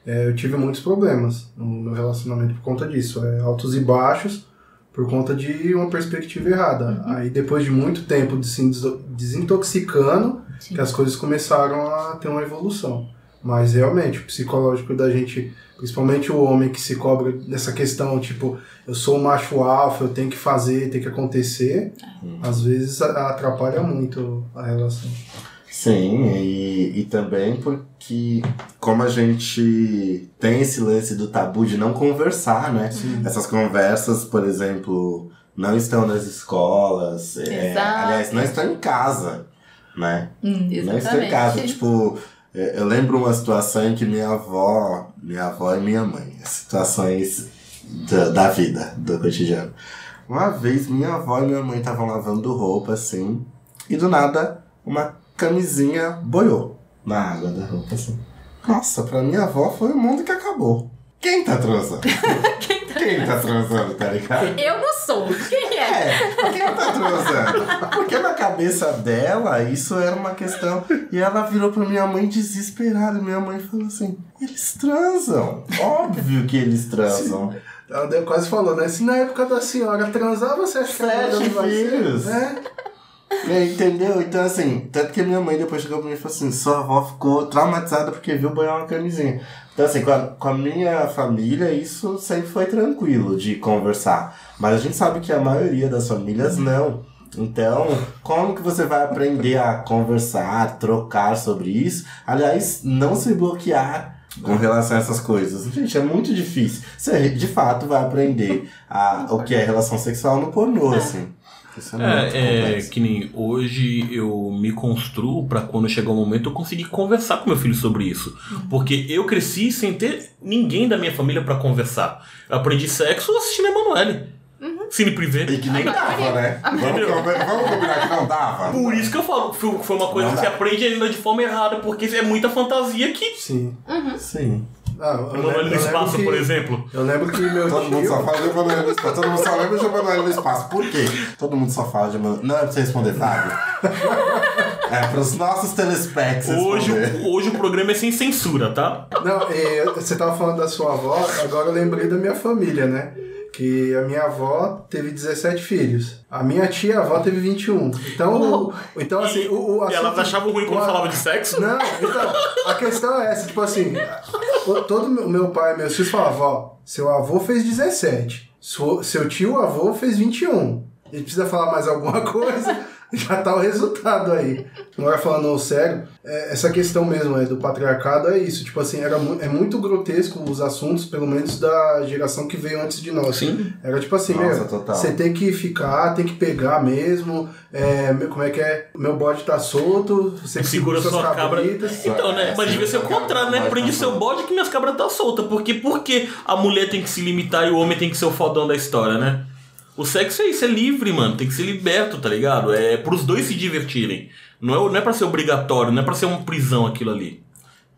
[0.05, 3.25] É, eu tive muitos problemas no meu relacionamento por conta disso.
[3.25, 4.45] É, altos e baixos
[4.91, 7.01] por conta de uma perspectiva errada.
[7.07, 8.61] Aí depois de muito tempo de se
[9.09, 10.75] desintoxicando, sim.
[10.75, 13.09] que as coisas começaram a ter uma evolução.
[13.43, 18.57] Mas realmente, o psicológico da gente, principalmente o homem que se cobra dessa questão, tipo,
[18.87, 21.91] eu sou um macho alfa, eu tenho que fazer, tem que acontecer,
[22.41, 25.09] às vezes atrapalha muito a relação.
[25.73, 28.43] Sim, e, e também porque
[28.79, 32.91] como a gente tem esse lance do tabu de não conversar, né?
[33.25, 38.05] Essas conversas, por exemplo, não estão nas escolas, é, Exato.
[38.05, 39.47] aliás, não estão em casa,
[39.97, 40.29] né?
[40.43, 42.19] Hum, Não estou em casa, tipo,
[42.53, 47.47] é, eu lembro uma situação em que minha avó, minha avó e minha mãe, situações
[48.11, 49.73] da, da vida, do cotidiano.
[50.29, 53.43] Uma vez minha avó e minha mãe estavam lavando roupa assim,
[53.89, 58.19] e do nada uma camisinha boiou na água da roupa assim.
[58.67, 60.89] Nossa, pra minha avó foi o mundo que acabou.
[61.19, 62.01] Quem tá transando?
[63.03, 64.59] Quem tá transando, tá ligado?
[64.59, 65.27] Eu não sou.
[65.49, 66.09] Quem é?
[66.09, 67.89] É, quem tá transando?
[67.95, 70.85] Porque na cabeça dela isso era uma questão.
[71.11, 73.19] E ela virou pra minha mãe desesperada.
[73.19, 75.65] Minha mãe falou assim: eles transam.
[75.81, 77.53] Óbvio que eles transam.
[77.89, 78.87] Ela quase falou, né?
[78.87, 81.89] Se na época da senhora transar, você vai ser?
[81.89, 82.25] filhos.
[82.25, 82.63] Né?
[83.47, 84.21] É, entendeu?
[84.21, 87.03] Então, assim, tanto que minha mãe depois chegou pra mim e falou assim: sua avó
[87.05, 89.41] ficou traumatizada porque viu boiar uma camisinha.
[89.73, 94.37] Então, assim, com a, com a minha família, isso sempre foi tranquilo de conversar.
[94.59, 97.01] Mas a gente sabe que a maioria das famílias não.
[97.37, 97.87] Então,
[98.21, 102.05] como que você vai aprender a conversar, trocar sobre isso?
[102.27, 105.71] Aliás, não se bloquear com relação a essas coisas.
[105.73, 106.83] Gente, é muito difícil.
[106.97, 111.27] Você, de fato, vai aprender a, o que é relação sexual no pornô, assim.
[111.77, 116.15] Isso é, muito É, é que nem hoje eu me construo pra quando chegar o
[116.15, 118.37] momento eu conseguir conversar com meu filho sobre isso.
[118.69, 122.25] Porque eu cresci sem ter ninguém da minha família pra conversar.
[122.49, 124.33] Eu aprendi sexo assistindo Emanuele.
[124.89, 125.43] Cine privê.
[125.45, 126.59] E que nem dava, né?
[126.63, 128.71] Vamos, combinar- vamos combinar que não dava.
[128.71, 131.17] Por isso que eu falo, foi foi uma coisa Não que você aprende ainda de
[131.17, 133.35] forma errada, porque é muita fantasia que.
[133.35, 133.75] Sim.
[134.17, 134.65] Sim.
[134.99, 136.85] Ah, eu Emanuele no lembro espaço, que- por exemplo.
[136.93, 138.25] Eu lembro que meu Todo mundo só tio.
[138.25, 139.15] fala de Emanuele no espaço.
[139.15, 140.69] Todo mundo só lembra de Emanuele no espaço.
[140.69, 141.05] Por quê?
[141.37, 142.47] Todo mundo só fala de Emanuele.
[142.47, 143.51] Não é pra você responder, Fábio.
[144.91, 146.91] É pros nossos telespects Hoje,
[147.25, 149.07] hoje o programa é sem censura, tá?
[149.25, 153.11] Não, e você tava falando da sua avó, agora eu lembrei da minha família, né?
[153.55, 156.15] Que a minha avó teve 17 filhos.
[156.29, 157.91] A minha tia-avó teve 21.
[158.13, 161.15] Então, o- então assim, o, o E elas assunto- achavam ruim quando o- falava de
[161.15, 161.61] sexo?
[161.61, 162.33] Não, então,
[162.65, 163.93] a questão é essa, tipo assim,
[164.65, 169.03] o- todo meu- meu pai e meus filhos falavam, ó, seu avô fez 17, seu,
[169.03, 170.83] seu tio avô fez 21.
[171.11, 172.75] Ele precisa falar mais alguma coisa,
[173.17, 174.65] já tá o resultado aí.
[174.97, 179.17] Agora falando sério, é, essa questão mesmo é, do patriarcado é isso, tipo assim, era,
[179.17, 183.37] mu- é muito grotesco os assuntos, pelo menos da geração que veio antes de nós.
[183.37, 183.73] Sim.
[183.83, 184.33] Era tipo assim,
[184.87, 189.15] você tem que ficar, tem que pegar mesmo, é, meu- como é que é, meu
[189.15, 191.43] bode tá solto, você Segura suas sua cabra.
[191.61, 192.05] cabritas.
[192.05, 192.53] Então, né?
[192.57, 193.57] Mas devia ser o contrário, né?
[193.57, 195.43] cabra, Prende seu bode que minhas cabras tá solta.
[195.43, 198.25] Porque por que a mulher tem que se limitar e o homem tem que ser
[198.25, 199.43] o fodão da história, né?
[199.95, 201.37] O sexo é isso, é livre, mano.
[201.37, 202.73] Tem que ser liberto, tá ligado?
[202.73, 204.29] É pros dois se divertirem.
[204.59, 207.43] Não é, não é pra ser obrigatório, não é pra ser uma prisão aquilo ali.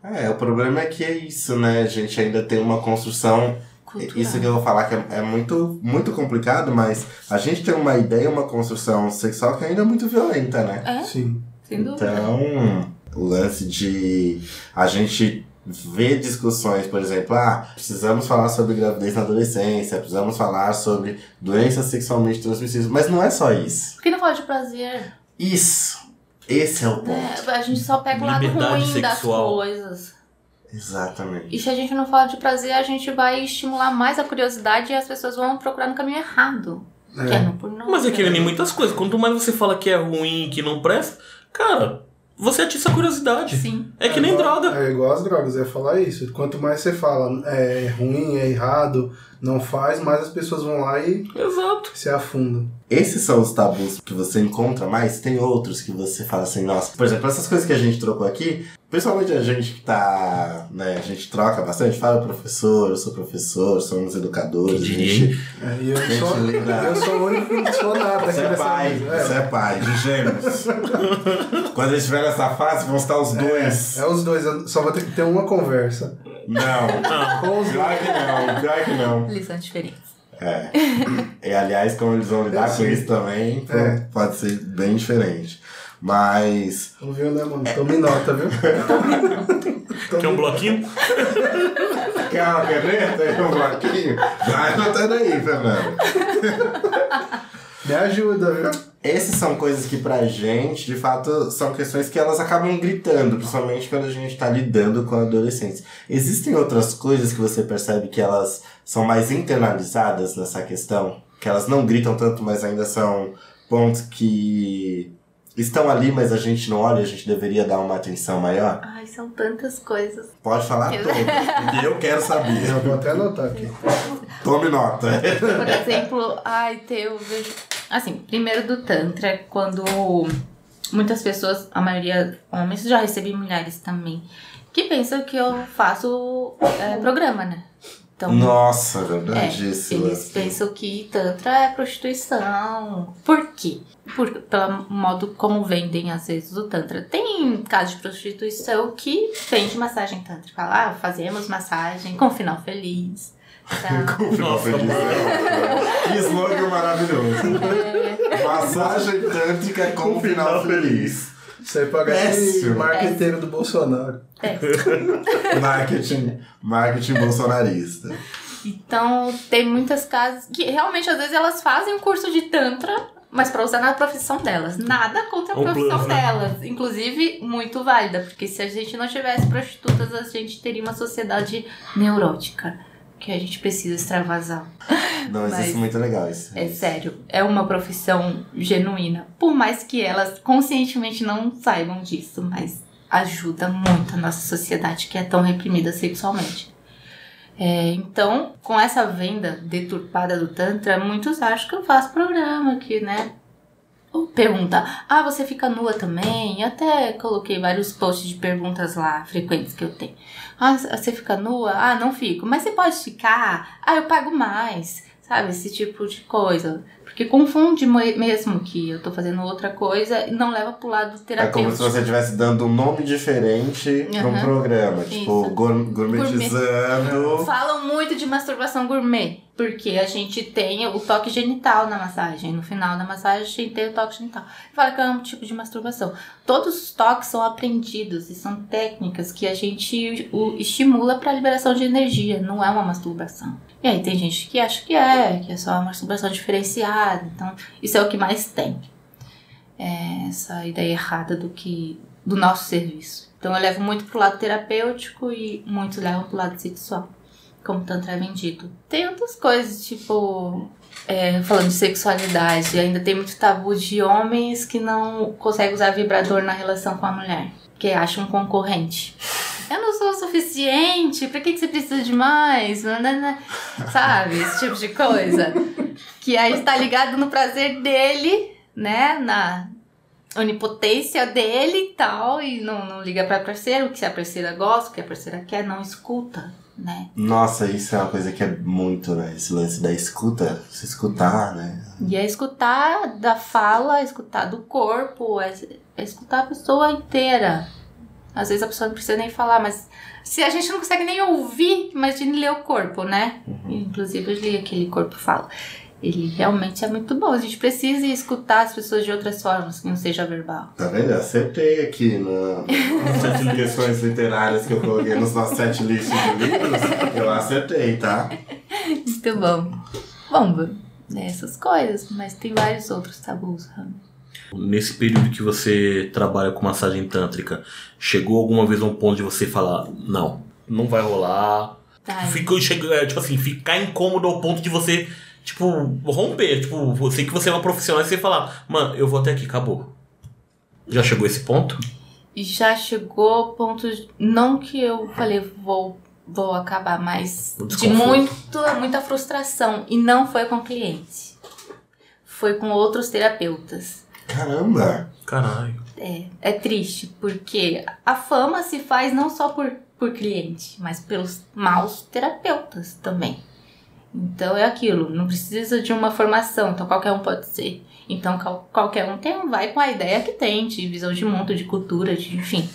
[0.02, 1.82] É, o problema é que é isso, né?
[1.82, 3.56] A gente ainda tem uma construção.
[3.84, 4.18] Cultural.
[4.18, 7.72] Isso que eu vou falar que é, é muito, muito complicado, mas a gente tem
[7.72, 10.82] uma ideia, uma construção sexual que ainda é muito violenta, né?
[10.84, 11.40] É, Sim.
[11.62, 12.12] sem dúvida.
[12.12, 14.40] Então, o lance de
[14.74, 20.72] a gente ver discussões, por exemplo, ah, precisamos falar sobre gravidez na adolescência, precisamos falar
[20.72, 23.96] sobre doenças sexualmente transmissíveis, mas não é só isso.
[23.96, 25.12] Por que não fala de prazer?
[25.38, 26.06] Isso.
[26.48, 27.50] Esse é o ponto.
[27.50, 29.54] É, a gente só pega o lado ruim das sexual.
[29.56, 30.14] coisas.
[30.72, 31.46] Exatamente.
[31.54, 34.92] E se a gente não fala de prazer, a gente vai estimular mais a curiosidade
[34.92, 36.86] e as pessoas vão procurar no caminho errado.
[37.14, 37.38] Que é É.
[37.40, 37.86] no pornô.
[37.90, 38.94] Mas é que nem muitas coisas.
[38.94, 41.18] Quanto mais você fala que é ruim, que não presta,
[41.52, 42.04] cara,
[42.38, 43.56] você atiça a curiosidade.
[43.56, 43.86] Sim.
[43.98, 44.76] É que nem igual- droga.
[44.78, 46.32] É igual as drogas, eu ia falar isso.
[46.32, 50.98] Quanto mais você fala é ruim, é errado, não faz, mais as pessoas vão lá
[51.00, 51.90] e Exato.
[51.94, 52.68] se afundam.
[52.90, 56.96] Esses são os tabus que você encontra mais, tem outros que você fala assim, nossa.
[56.96, 60.96] Por exemplo, essas coisas que a gente trocou aqui, principalmente a gente que tá, né,
[60.98, 65.40] a gente troca bastante, fala professor, eu sou professor, somos educadores, a diria, gente?
[65.62, 68.94] É, eu Gente, sou, eu sou o único que não sou nada Você é pai,
[68.94, 69.24] mesa.
[69.26, 70.66] você é pai, de gêmeos.
[71.74, 73.98] Quando a gente estiver nessa fase, vão estar os dois.
[73.98, 76.16] É, é os dois, eu só vou ter que ter uma conversa.
[76.48, 77.40] Não, Não.
[77.42, 79.26] Com os pior que não, pior que não.
[79.28, 80.06] Lição diferente.
[80.40, 80.70] É.
[81.42, 84.00] E aliás, como eles vão lidar Eu com isso também, É.
[84.12, 85.60] pode ser bem diferente.
[86.06, 87.64] Mas Ouviu, né, mano?
[87.74, 88.48] Tome nota, viu?
[90.20, 90.88] Quer um bloquinho?
[92.30, 94.16] Quer uma caneta e um bloquinho?
[94.16, 95.96] Vai anotando aí, Fernando.
[97.84, 98.70] Me ajuda, viu?
[99.02, 103.88] Essas são coisas que pra gente, de fato, são questões que elas acabam gritando, principalmente
[103.88, 105.82] quando a gente tá lidando com adolescentes.
[106.08, 111.20] Existem outras coisas que você percebe que elas são mais internalizadas nessa questão?
[111.40, 113.34] Que elas não gritam tanto, mas ainda são
[113.68, 115.15] pontos que
[115.56, 118.80] estão ali, mas a gente não olha, a gente deveria dar uma atenção maior?
[118.82, 120.26] Ai, são tantas coisas.
[120.42, 122.68] Pode falar Eu- todas, porque eu quero saber.
[122.68, 123.68] Eu vou até anotar aqui.
[124.44, 125.08] Tome nota.
[125.40, 127.52] Por exemplo, ai, eu vejo.
[127.88, 129.84] Assim, primeiro do Tantra, quando
[130.92, 134.22] muitas pessoas, a maioria homens, já recebi mulheres também,
[134.72, 137.64] que pensam que eu faço é, programa, né?
[138.16, 139.92] Então, Nossa, é, verdade isso.
[139.92, 140.32] eles assim.
[140.32, 143.14] pensam que Tantra é prostituição.
[143.22, 143.80] Por quê?
[144.14, 147.02] Por, pelo modo como vendem, às vezes, o Tantra.
[147.02, 150.64] Tem casos de prostituição que vende massagem tântrica.
[150.64, 153.34] Lá, fazemos massagem com final feliz.
[153.66, 153.90] Tá?
[154.38, 157.58] Nossa, Que slogan maravilhoso.
[158.44, 161.32] Massagem tântrica com final feliz.
[161.66, 162.76] Isso aí parece Péssimo.
[162.76, 164.20] marqueteiro do Bolsonaro.
[165.60, 168.14] Marketing, marketing bolsonarista.
[168.64, 173.50] Então, tem muitas casas que realmente, às vezes, elas fazem um curso de Tantra, mas
[173.50, 174.78] pra usar na profissão delas.
[174.78, 176.20] Nada contra a Um profissão plus, né?
[176.20, 176.62] delas.
[176.62, 181.66] Inclusive, muito válida, porque se a gente não tivesse prostitutas, a gente teria uma sociedade
[181.96, 182.78] neurótica.
[183.18, 184.66] Que a gente precisa extravasar.
[185.30, 186.52] Não, mas Mas- isso é muito legal isso.
[186.54, 189.26] É sério, é uma profissão genuína.
[189.38, 195.18] Por mais que elas conscientemente não saibam disso, mas ajuda muito a nossa sociedade que
[195.18, 196.74] é tão reprimida sexualmente.
[197.58, 203.00] É, então, com essa venda deturpada do Tantra, muitos acham que eu faço programa, que,
[203.00, 203.32] né?
[204.34, 206.60] Pergunta: Ah, você fica nua também?
[206.60, 210.14] Eu até coloquei vários posts de perguntas lá, frequentes que eu tenho.
[210.58, 211.72] Ah, você fica nua?
[211.72, 212.46] Ah, não fico.
[212.46, 213.78] Mas você pode ficar?
[213.82, 215.04] Ah, eu pago mais.
[215.20, 216.84] Sabe, esse tipo de coisa.
[217.06, 221.60] Porque confunde mesmo que eu tô fazendo outra coisa e não leva pro lado terapêutico.
[221.60, 224.20] É como se você estivesse dando um nome diferente uhum.
[224.20, 225.04] pra um programa.
[225.04, 227.22] Tipo, gourmetizando.
[227.22, 227.46] Gourmet.
[227.46, 229.40] Falam muito de masturbação gourmet.
[229.56, 232.52] Porque a gente tem o toque genital na massagem.
[232.52, 234.44] No final da massagem, a gente tem o toque genital.
[234.74, 236.12] Fala que é um tipo de masturbação.
[236.44, 241.84] Todos os toques são aprendidos e são técnicas que a gente estimula para liberação de
[241.84, 242.42] energia.
[242.42, 243.58] Não é uma masturbação.
[243.82, 246.95] E aí tem gente que acha que é, que é só uma masturbação diferenciada.
[247.34, 248.80] Então, isso é o que mais tem.
[249.78, 253.30] É essa ideia errada do que do nosso serviço.
[253.38, 257.08] Então eu levo muito pro lado terapêutico e muitos levam pro lado sexual,
[257.64, 258.68] como tanto é vendido.
[258.88, 260.68] Tem outras coisas, tipo,
[261.06, 266.42] é, falando de sexualidade, ainda tem muito tabu de homens que não conseguem usar vibrador
[266.42, 269.14] na relação com a mulher, que acham um concorrente.
[269.70, 272.82] Eu não sou o suficiente, pra que, que você precisa de mais?
[273.92, 274.40] Sabe?
[274.40, 275.52] Esse tipo de coisa.
[276.20, 279.18] Que aí está ligado no prazer dele, né?
[279.18, 279.68] Na
[280.36, 282.40] onipotência dele e tal.
[282.40, 285.40] E não, não liga pra parceira, o que a parceira gosta, o que a parceira
[285.40, 286.52] quer, não escuta.
[286.78, 287.08] Né?
[287.16, 289.32] Nossa, isso é uma coisa que é muito, né?
[289.34, 291.82] Esse lance da escuta, se escutar, né?
[292.06, 295.54] E é escutar da fala, escutar do corpo, é,
[295.96, 297.66] é escutar a pessoa inteira.
[298.36, 299.88] Às vezes a pessoa não precisa nem falar, mas
[300.22, 303.40] se a gente não consegue nem ouvir, imagine ler o corpo, né?
[303.46, 303.86] Uhum.
[303.88, 305.48] Inclusive eu li aquele corpo fala.
[306.02, 307.32] Ele realmente é muito bom.
[307.32, 310.74] A gente precisa escutar as pessoas de outras formas, que não seja verbal.
[310.76, 311.10] Tá vendo?
[311.10, 312.64] Eu acertei aqui na,
[313.04, 316.82] nas sete questões literárias que eu coloquei nos nossos sete listas de livros.
[317.16, 318.28] Eu acertei, tá?
[318.86, 319.72] Muito bom.
[320.30, 320.68] Bom,
[321.16, 323.94] essas coisas, mas tem vários outros tabus, Rami.
[324.54, 327.64] Nesse período que você trabalha com massagem tântrica,
[327.98, 331.76] chegou alguma vez a um ponto de você falar, não, não vai rolar.
[332.30, 335.08] Ficou, chegou, é, tipo assim, ficar incômodo ao ponto de você,
[335.44, 335.68] tipo,
[336.04, 336.60] romper.
[336.60, 339.44] Tipo, você que você é uma profissional e você falar, mano, eu vou até aqui,
[339.44, 339.92] acabou.
[340.86, 341.78] Já chegou esse ponto?
[342.36, 343.88] Já chegou ponto.
[344.18, 349.84] Não que eu falei, vou vou acabar, mas de muito, muita frustração.
[349.88, 351.36] E não foi com o cliente.
[352.24, 354.04] Foi com outros terapeutas.
[354.26, 355.10] Caramba!
[355.26, 355.74] Caralho.
[355.98, 361.42] É, é triste, porque a fama se faz não só por, por cliente, mas pelos
[361.54, 363.38] maus terapeutas também.
[364.14, 367.84] Então é aquilo, não precisa de uma formação, então qualquer um pode ser.
[368.08, 368.38] Então
[368.72, 372.14] qualquer um tem, vai com a ideia que tem, de visão de mundo, de cultura,
[372.14, 372.68] de enfim.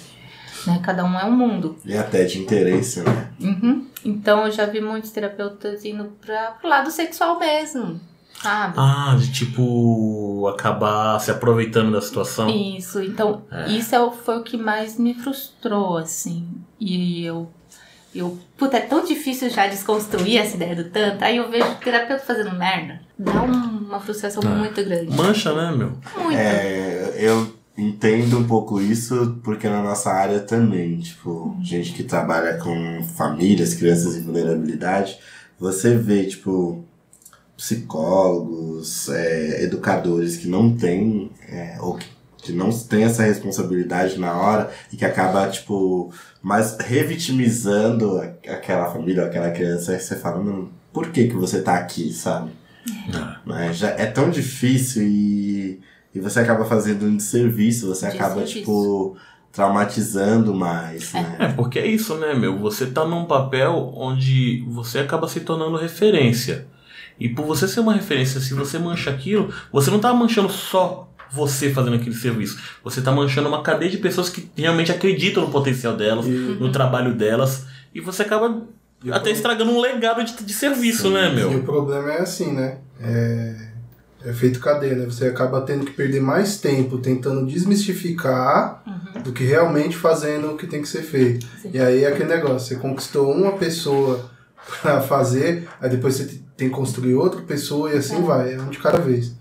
[0.68, 0.80] Né?
[0.84, 1.78] Cada um é um mundo.
[1.86, 3.32] E até de interesse, né?
[3.40, 3.88] Uhum.
[4.04, 8.00] Então eu já vi muitos terapeutas indo para pro lado sexual mesmo
[8.42, 8.74] sabe?
[8.78, 12.50] Ah, de tipo acabar se aproveitando da situação.
[12.50, 13.70] Isso, então é.
[13.70, 16.48] isso é, foi o que mais me frustrou, assim.
[16.80, 17.50] E eu,
[18.14, 21.24] eu, puta, é tão difícil já desconstruir essa ideia do tanto.
[21.24, 23.02] Aí eu vejo o terapeuta fazendo merda.
[23.18, 24.56] Dá uma frustração é.
[24.56, 25.16] muito grande.
[25.16, 25.94] Mancha, né, meu?
[26.18, 26.38] Muito.
[26.38, 32.58] É, eu entendo um pouco isso porque na nossa área também, tipo, gente que trabalha
[32.58, 35.18] com famílias, crianças em vulnerabilidade,
[35.60, 36.84] você vê, tipo,
[37.62, 44.36] psicólogos, é, educadores que não têm, é, ou que, que não têm essa responsabilidade na
[44.36, 50.70] hora e que acaba, tipo, mais revitimizando aquela família, aquela criança, aí você fala, não,
[50.92, 52.50] por que que você tá aqui, sabe?
[53.48, 53.74] É.
[53.74, 55.80] Já é tão difícil e,
[56.16, 59.16] e você acaba fazendo um desserviço, você acaba, tipo
[59.52, 61.36] traumatizando mais, né?
[61.38, 62.58] É, porque é isso, né, meu?
[62.58, 66.66] Você tá num papel onde você acaba se tornando referência.
[67.22, 71.08] E por você ser uma referência, se você mancha aquilo, você não está manchando só
[71.32, 72.60] você fazendo aquele serviço.
[72.84, 76.58] Você está manchando uma cadeia de pessoas que realmente acreditam no potencial delas, uhum.
[76.60, 78.64] no trabalho delas, e você acaba
[79.04, 81.14] e até estragando um legado de, de serviço, Sim.
[81.14, 81.52] né, meu?
[81.52, 82.78] E o problema é assim, né?
[83.00, 83.56] É,
[84.26, 85.06] é feito cadeia, né?
[85.06, 89.22] Você acaba tendo que perder mais tempo tentando desmistificar uhum.
[89.22, 91.46] do que realmente fazendo o que tem que ser feito.
[91.62, 91.70] Sim.
[91.72, 94.31] E aí é aquele negócio, você conquistou uma pessoa
[94.82, 98.22] para fazer, aí depois você tem que construir outra pessoa e assim é.
[98.22, 99.36] vai, é um de cada vez.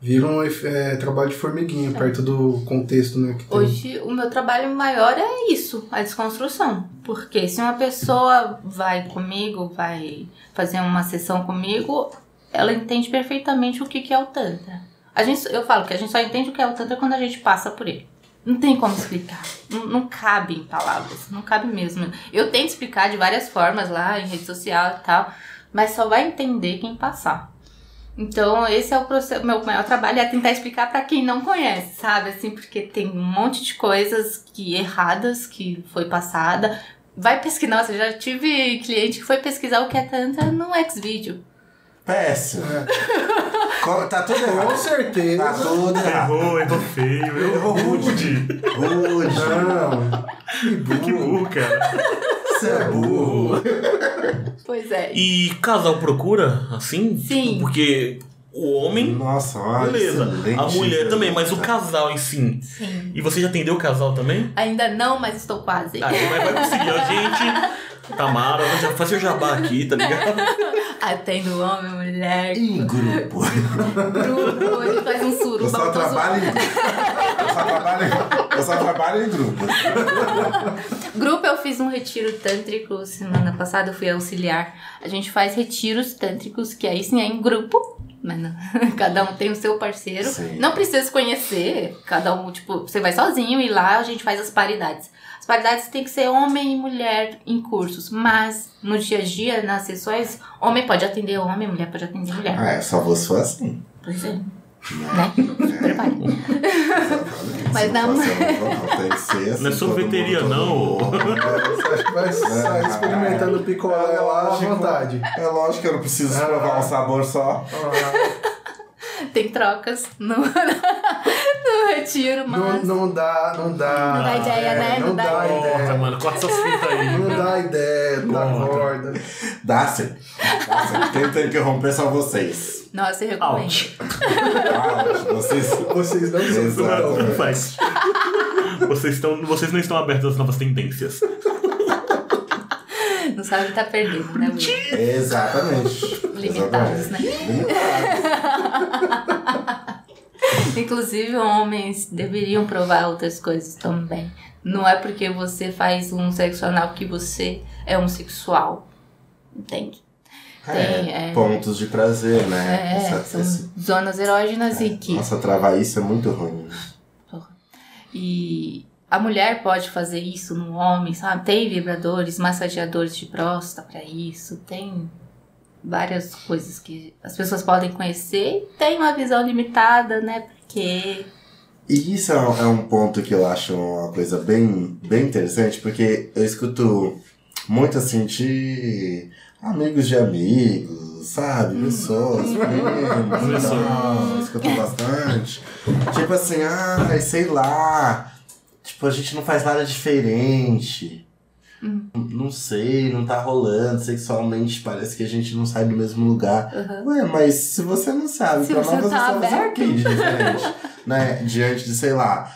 [0.00, 1.92] Vira um é, trabalho de formiguinha é.
[1.92, 3.58] perto do contexto né, que tem.
[3.58, 6.88] Hoje o meu trabalho maior é isso, a desconstrução.
[7.02, 12.10] Porque se uma pessoa vai comigo, vai fazer uma sessão comigo,
[12.52, 14.82] ela entende perfeitamente o que, que é o Tantra.
[15.14, 17.14] A gente, eu falo que a gente só entende o que é o Tantra quando
[17.14, 18.06] a gente passa por ele.
[18.46, 19.42] Não tem como explicar.
[19.68, 21.28] Não, não, cabe em palavras.
[21.32, 22.08] Não cabe mesmo.
[22.32, 25.34] Eu tento explicar de várias formas lá em rede social e tal,
[25.72, 27.52] mas só vai entender quem passar.
[28.16, 32.00] Então, esse é o processo, meu maior trabalho é tentar explicar pra quem não conhece,
[32.00, 32.30] sabe?
[32.30, 36.80] Assim, porque tem um monte de coisas que erradas que foi passada.
[37.16, 41.44] Vai pesquisar, nossa, já tive cliente que foi pesquisar o que é tantra no Xvideo.
[42.06, 42.64] Péssimo.
[43.82, 44.76] Co- Tá tudo Com errado.
[44.76, 45.44] certeza.
[45.44, 46.32] Tá tudo errado.
[46.34, 48.48] Errou, errou feio, errou rude.
[48.76, 49.34] Rude.
[49.36, 50.26] Não.
[50.60, 51.00] Que burro.
[51.00, 51.80] Que burro, cara.
[52.48, 53.62] Você é burro.
[54.64, 55.12] Pois é.
[55.14, 57.18] E casal procura, assim?
[57.18, 57.58] Sim.
[57.60, 58.18] Porque
[58.52, 59.92] o homem, Nossa, olha.
[59.92, 60.24] beleza.
[60.58, 62.58] A mulher também, mas o casal em si.
[62.62, 63.12] Sim.
[63.14, 64.50] E você já atendeu o casal também?
[64.56, 66.02] Ainda não, mas estou quase.
[66.02, 66.90] Ah, mas vai conseguir.
[66.90, 67.76] A gente,
[68.16, 70.34] Tamara, já faz seu jabá aqui, tá ligado?
[71.06, 73.40] Atendo homem, mulher, Em grupo.
[73.40, 75.68] grupo, gente faz um Eu suruba.
[75.70, 76.58] só trabalho em grupo.
[77.38, 79.64] Eu só trabalho em, eu só trabalho em grupo.
[81.14, 84.74] Grupo, eu fiz um retiro tântrico semana passada, eu fui auxiliar.
[85.02, 87.96] A gente faz retiros tântricos, que aí sim é em grupo.
[88.22, 88.56] Mas não-
[88.96, 90.28] cada um tem o seu parceiro.
[90.28, 90.56] Sim.
[90.58, 91.96] Não precisa se conhecer.
[92.06, 95.08] Cada um, tipo, você vai sozinho e lá a gente faz as paridades.
[95.46, 98.10] As paridades tem que ser homem e mulher em cursos.
[98.10, 102.56] Mas no dia a dia, nas sessões, homem pode atender homem, mulher pode atender mulher.
[102.58, 103.80] Ah, é, só você for assim.
[104.02, 104.32] Pois é.
[104.32, 105.32] Né?
[105.78, 106.16] Prepare.
[107.72, 109.62] Mas não- ser assim.
[109.62, 110.66] Não é sorveteria, não.
[110.66, 111.10] mundo.
[111.76, 115.20] Você acha que vai sair experimentando picolé lá à vontade?
[115.38, 117.64] É lógico que eu não preciso provar um sabor só.
[119.32, 122.84] Tem trocas no, no retiro, não, mas.
[122.84, 124.14] não dá, não dá.
[124.14, 124.96] Não dá ideia, é, né?
[125.00, 125.74] Não, Não dá dá ideia.
[125.74, 125.94] Ideia.
[125.98, 127.18] mano, corta essas fitas aí.
[127.18, 128.66] Não dá ideia, não dá Corta.
[128.66, 129.12] corda.
[129.64, 130.14] Dá sim.
[130.68, 130.94] Dá sim.
[131.12, 132.88] Quem tem que romper são vocês.
[132.92, 133.64] Nossa, eu recomendo.
[133.64, 133.96] Out.
[135.32, 135.66] Vocês.
[135.92, 136.40] Vocês não
[136.74, 137.34] são Não né?
[137.34, 137.76] faz.
[138.88, 141.20] Vocês, estão, vocês não estão abertos às novas tendências.
[143.34, 144.98] Não sabe o que tá perdendo, né, Will?
[144.98, 146.26] Exatamente.
[146.36, 147.18] Limitados, né?
[147.18, 148.95] Limitados.
[150.84, 154.30] Inclusive, homens deveriam provar outras coisas também.
[154.64, 158.88] Não é porque você faz um sexo anal que você é homossexual.
[159.54, 160.04] Entende?
[160.64, 161.32] Tem, É, é.
[161.32, 162.94] pontos de prazer, né?
[162.94, 165.14] É, Essa- são esse- zonas erógenas e que.
[165.14, 166.68] Nossa, travar isso é muito ruim.
[168.12, 171.44] E a mulher pode fazer isso no homem, sabe?
[171.44, 175.10] Tem vibradores, massageadores de próstata pra isso, tem
[175.84, 180.46] várias coisas que as pessoas podem conhecer e tem uma visão limitada, né?
[180.76, 181.24] Porque
[181.88, 185.80] E isso é um, é um ponto que eu acho uma coisa bem, bem interessante,
[185.80, 187.18] porque eu escuto
[187.66, 189.30] muito assim de
[189.62, 191.82] amigos de amigos, sabe?
[191.82, 195.62] Pessoas, primos, e tal, eu escuto bastante.
[196.14, 198.34] Tipo assim, ai, sei lá.
[198.84, 201.25] Tipo, a gente não faz nada diferente.
[201.82, 206.72] Não sei, não tá rolando sexualmente, parece que a gente não sai do mesmo lugar.
[206.74, 207.02] Aham.
[207.06, 209.74] Ué, mas se você não sabe, Se pra você nós tá você aberto.
[209.74, 210.74] que de diferente?
[211.06, 211.34] né?
[211.44, 212.52] Diante de, sei lá,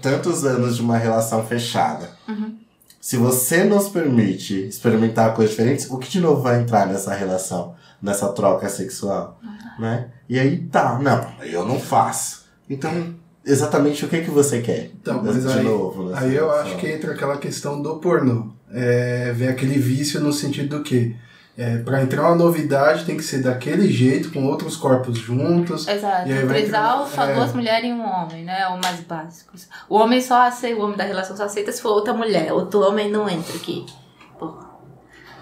[0.00, 2.10] tantos anos de uma relação fechada.
[2.28, 2.56] Uhum.
[3.00, 7.74] Se você nos permite experimentar coisas diferentes, o que de novo vai entrar nessa relação,
[8.00, 9.40] nessa troca sexual,
[9.78, 10.06] né?
[10.28, 12.44] E aí tá, não, eu não faço.
[12.70, 13.14] Então,
[13.44, 14.90] exatamente o que que você quer?
[15.00, 18.48] Então, mas de aí, novo, aí eu acho que entra aquela questão do pornô.
[18.72, 21.14] É, vem aquele vício no sentido do que
[21.56, 25.86] é, para entrar uma novidade tem que ser daquele jeito, com outros corpos juntos.
[25.86, 26.28] Exato.
[26.28, 27.34] E aí vai só é.
[27.34, 28.62] duas mulheres e um homem, né?
[28.62, 29.52] É o mais básico.
[29.86, 32.52] O homem só aceita, o homem da relação só aceita se for outra mulher.
[32.52, 33.84] Outro homem não entra aqui.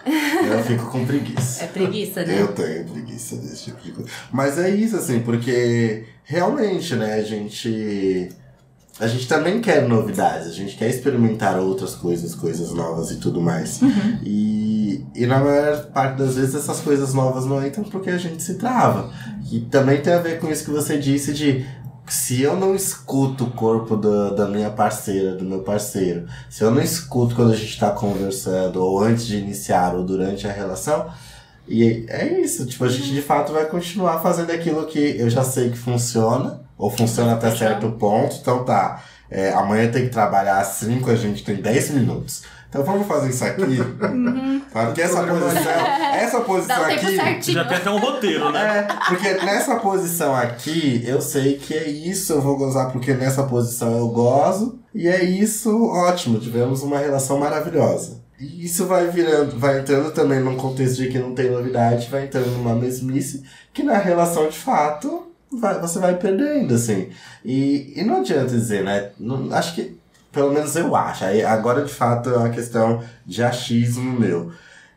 [0.06, 1.64] Eu fico com preguiça.
[1.64, 2.40] é preguiça, né?
[2.40, 4.10] Eu tenho preguiça desse tipo de coisa.
[4.32, 8.28] Mas é isso, assim, porque realmente, né, a gente.
[8.98, 13.40] A gente também quer novidades, a gente quer experimentar outras coisas, coisas novas e tudo
[13.40, 13.80] mais.
[14.22, 18.42] E, e na maior parte das vezes essas coisas novas não entram porque a gente
[18.42, 19.10] se trava.
[19.50, 21.64] E também tem a ver com isso que você disse de
[22.10, 26.70] se eu não escuto o corpo da, da minha parceira, do meu parceiro, se eu
[26.70, 31.08] não escuto quando a gente tá conversando, ou antes de iniciar, ou durante a relação,
[31.68, 35.44] e é isso, tipo, a gente de fato vai continuar fazendo aquilo que eu já
[35.44, 39.04] sei que funciona, ou funciona até certo ponto, então tá.
[39.30, 42.42] é, amanhã tem que trabalhar às 5, a gente tem 10 minutos.
[42.70, 43.76] Então vamos fazer isso aqui.
[44.72, 44.86] Sabe?
[44.86, 47.16] Porque essa posição, essa posição aqui.
[47.16, 47.54] certinho.
[47.56, 48.78] Já tem até um roteiro, né?
[48.88, 53.42] É, porque nessa posição aqui, eu sei que é isso, eu vou gozar porque nessa
[53.42, 54.78] posição eu gozo.
[54.94, 58.20] E é isso, ótimo, tivemos uma relação maravilhosa.
[58.38, 62.24] E isso vai virando, vai entrando também num contexto de que não tem novidade, vai
[62.24, 63.42] entrando numa mesmice,
[63.74, 67.08] que na relação de fato vai- você vai perdendo, assim.
[67.44, 69.10] E, e não adianta dizer, né?
[69.18, 69.98] Não- acho que,
[70.32, 74.52] pelo menos eu acho, aí agora de fato é uma questão de achismo meu.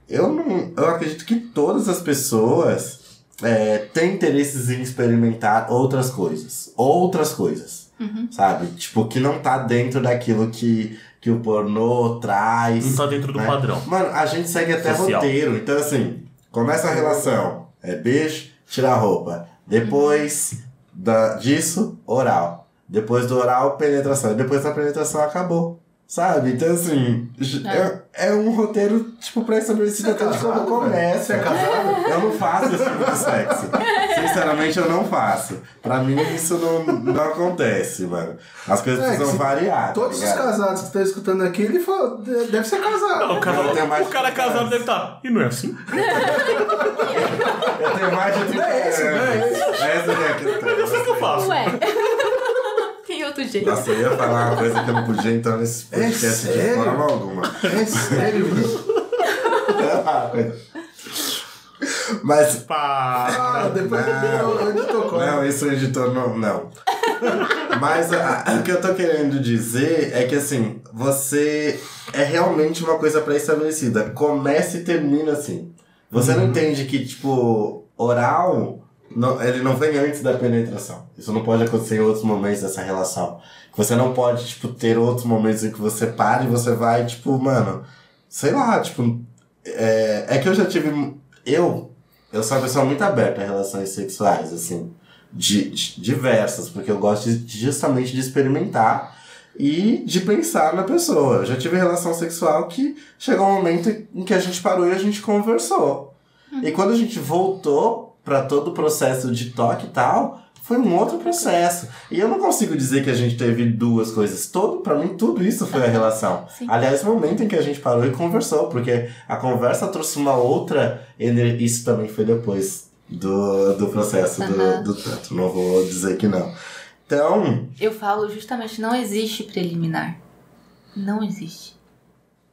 [0.07, 0.71] Eu não.
[0.75, 2.99] Eu acredito que todas as pessoas
[3.41, 6.71] é, tem interesses em experimentar outras coisas.
[6.75, 7.91] Outras coisas.
[7.99, 8.27] Uhum.
[8.31, 8.67] Sabe?
[8.75, 12.85] Tipo, que não tá dentro daquilo que, que o pornô traz.
[12.85, 13.45] Não tá dentro do né?
[13.45, 13.81] padrão.
[13.85, 15.21] Mano, a gente segue até Social.
[15.21, 15.57] roteiro.
[15.57, 17.67] Então, assim, começa a relação.
[17.81, 19.47] É beijo, tira a roupa.
[19.65, 20.59] Depois
[20.93, 22.62] da, disso, oral.
[22.93, 24.31] Depois do oral, penetração.
[24.31, 25.79] E depois da penetração, acabou.
[26.05, 26.51] Sabe?
[26.51, 27.27] Então, assim,
[27.65, 31.23] é, é um roteiro, tipo, pré-estabelecido até de quando começa.
[31.23, 32.07] Você é casado?
[32.07, 33.65] Eu não faço esse tipo de sexo.
[34.21, 35.57] Sinceramente, eu não faço.
[35.81, 38.35] Pra mim, isso não, não acontece, mano.
[38.67, 39.93] As coisas É, precisam variar.
[39.93, 40.45] Todos tá os ligado?
[40.49, 43.19] casados que estão escutando aqui, ele falou, de- deve ser casado.
[43.29, 45.19] Não, o cara, o cara casado deve estar.
[45.23, 45.75] E não é assim?
[47.79, 49.19] Eu tenho mais de 30 É esse, anos.
[49.21, 49.37] é.
[49.97, 51.47] Essa é eu sei o que eu faço.
[51.47, 51.65] Ué.
[53.37, 53.69] Outro jeito.
[53.69, 56.83] Nossa, eu ia falar uma coisa que eu não podia entrar nesse podcast de sério?
[56.83, 57.43] forma alguma.
[57.63, 58.93] É sério isso?
[62.23, 62.55] Mas.
[62.57, 63.63] Pá.
[63.65, 64.55] Ah, depois Não.
[64.55, 65.25] o editor corta.
[65.25, 66.37] Não, isso o editor não.
[66.37, 66.69] Não.
[67.81, 71.79] Mas a- a- o que eu tô querendo dizer é que assim, você
[72.13, 74.11] é realmente uma coisa pré-estabelecida.
[74.11, 75.71] Começa e termina assim.
[76.11, 78.82] Você não entende que, tipo, oral,
[79.15, 81.07] não- ele não vem antes da penetração.
[81.17, 83.39] Isso não pode acontecer em outros momentos dessa relação.
[83.75, 87.37] Você não pode, tipo, ter outros momentos em que você para e você vai, tipo,
[87.39, 87.83] mano,
[88.29, 89.19] sei lá, tipo.
[89.65, 91.13] É, é que eu já tive.
[91.45, 91.91] Eu,
[92.31, 94.91] eu sou uma pessoa muito aberta a relações sexuais, assim.
[95.31, 99.17] De, de- diversas, porque eu gosto de- justamente de experimentar
[99.57, 101.37] e de pensar na pessoa.
[101.37, 104.91] Eu já tive relação sexual que chegou um momento em que a gente parou e
[104.91, 106.13] a gente conversou.
[106.61, 110.95] E quando a gente voltou para todo o processo de toque e tal, foi um
[110.97, 111.87] outro processo.
[112.09, 114.47] E eu não consigo dizer que a gente teve duas coisas.
[114.47, 116.45] Todo, para mim, tudo isso foi a relação.
[116.57, 116.67] Sim.
[116.69, 120.35] Aliás, o momento em que a gente parou e conversou, porque a conversa trouxe uma
[120.35, 124.81] outra ener- Isso também foi depois do, do processo Aham.
[124.83, 125.33] do, do tanto.
[125.35, 126.53] Não vou dizer que não.
[127.05, 130.15] Então, Eu falo justamente, não existe preliminar.
[130.95, 131.75] Não existe.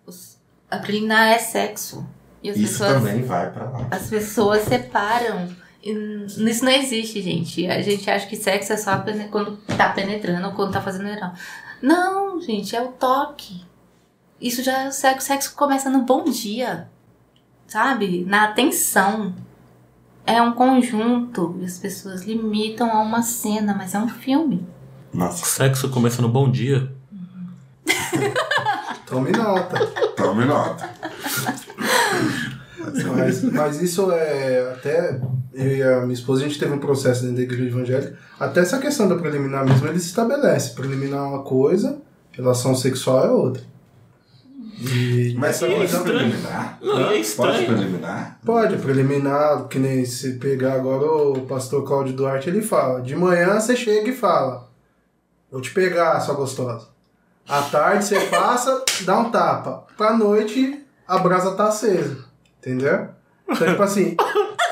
[0.04, 0.36] Os-
[0.68, 2.04] A preliminar é sexo.
[2.42, 3.86] E as isso pessoas, também vai pra lá.
[3.90, 5.48] as pessoas separam.
[5.82, 7.66] Isso não existe, gente.
[7.66, 11.32] A gente acha que sexo é só quando tá penetrando ou quando tá fazendo oral.
[11.80, 13.62] Não, gente, é o toque.
[14.40, 15.24] Isso já é o sexo.
[15.24, 16.88] O sexo começa no bom dia.
[17.66, 18.24] Sabe?
[18.26, 19.34] Na atenção.
[20.26, 21.56] É um conjunto.
[21.60, 24.66] E as pessoas limitam a uma cena, mas é um filme.
[25.12, 26.92] Nossa, Sexo começa no bom dia.
[29.06, 29.86] Tome nota.
[30.16, 30.88] tome nota.
[33.16, 35.20] Mas, mas isso é até.
[35.52, 38.16] Eu e a minha esposa, a gente teve um processo dentro da igreja evangélica.
[38.38, 40.74] Até essa questão da preliminar mesmo, ele se estabelece.
[40.74, 41.98] Preliminar é uma coisa,
[42.32, 43.62] relação sexual é outra.
[44.82, 46.00] E Mas essa é coisa.
[46.00, 46.78] preliminar?
[46.80, 47.66] Não, é Pode estranho.
[47.66, 48.38] preliminar?
[48.44, 53.02] Pode, preliminar, que nem se pegar agora o pastor Cláudio Duarte, ele fala.
[53.02, 54.70] De manhã você chega e fala.
[55.52, 56.88] Vou te pegar, sua gostosa.
[57.46, 59.84] À tarde você passa, dá um tapa.
[59.98, 62.29] Pra noite, a brasa tá acesa.
[62.60, 63.08] Entendeu?
[63.48, 64.16] Então, tipo assim,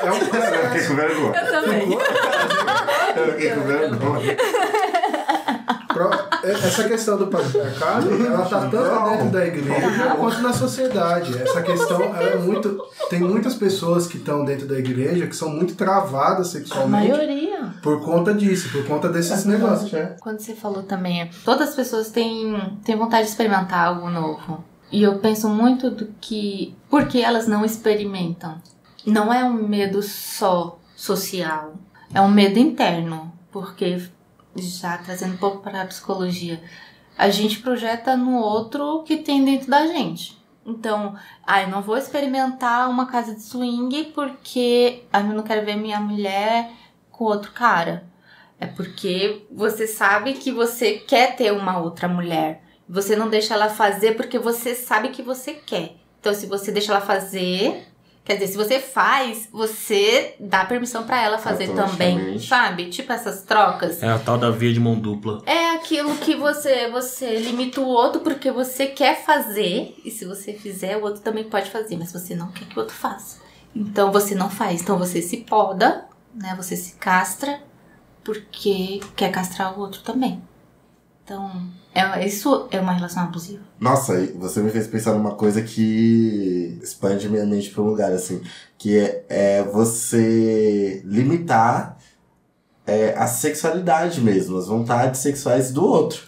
[0.01, 0.87] é um Eu fiquei processo.
[0.89, 1.45] com vergonha.
[1.51, 1.97] também.
[3.17, 4.37] Eu fiquei com vergonha.
[6.43, 11.37] Essa questão do patriarcado, ela tá tanto dentro da igreja quanto na sociedade.
[11.41, 12.79] Essa questão ela é muito.
[13.09, 17.73] Tem muitas pessoas que estão dentro da igreja que são muito travadas A sexualmente maioria.
[17.83, 19.91] por conta disso, por conta desses negócios.
[20.21, 24.63] Quando você falou também, todas as pessoas têm, têm vontade de experimentar algo novo.
[24.91, 26.75] E eu penso muito do que.
[26.89, 28.61] Por que elas não experimentam?
[29.05, 31.75] Não é um medo só social,
[32.13, 33.31] é um medo interno.
[33.51, 34.01] Porque,
[34.55, 36.61] já trazendo um pouco para a psicologia,
[37.17, 40.39] a gente projeta no outro o que tem dentro da gente.
[40.65, 41.15] Então,
[41.45, 45.99] ah, eu não vou experimentar uma casa de swing porque eu não quero ver minha
[45.99, 46.71] mulher
[47.11, 48.07] com outro cara.
[48.59, 52.63] É porque você sabe que você quer ter uma outra mulher.
[52.89, 55.95] Você não deixa ela fazer porque você sabe que você quer.
[56.19, 57.87] Então, se você deixa ela fazer,
[58.25, 62.89] quer dizer, se você faz, você dá permissão pra ela fazer também, sabe?
[62.89, 64.01] Tipo essas trocas.
[64.01, 65.41] É a tal da via de mão dupla.
[65.45, 70.53] É aquilo que você você limita o outro porque você quer fazer e se você
[70.53, 73.39] fizer o outro também pode fazer, mas você não quer que o outro faça.
[73.75, 76.55] Então você não faz, então você se poda, né?
[76.57, 77.61] Você se castra
[78.23, 80.41] porque quer castrar o outro também.
[81.29, 81.51] Então,
[81.93, 83.61] é, isso é uma relação abusiva.
[83.79, 88.41] Nossa, você me fez pensar numa coisa que expande minha mente para um lugar, assim.
[88.79, 91.99] Que é, é você limitar
[92.87, 96.23] é, a sexualidade mesmo, as vontades sexuais do outro.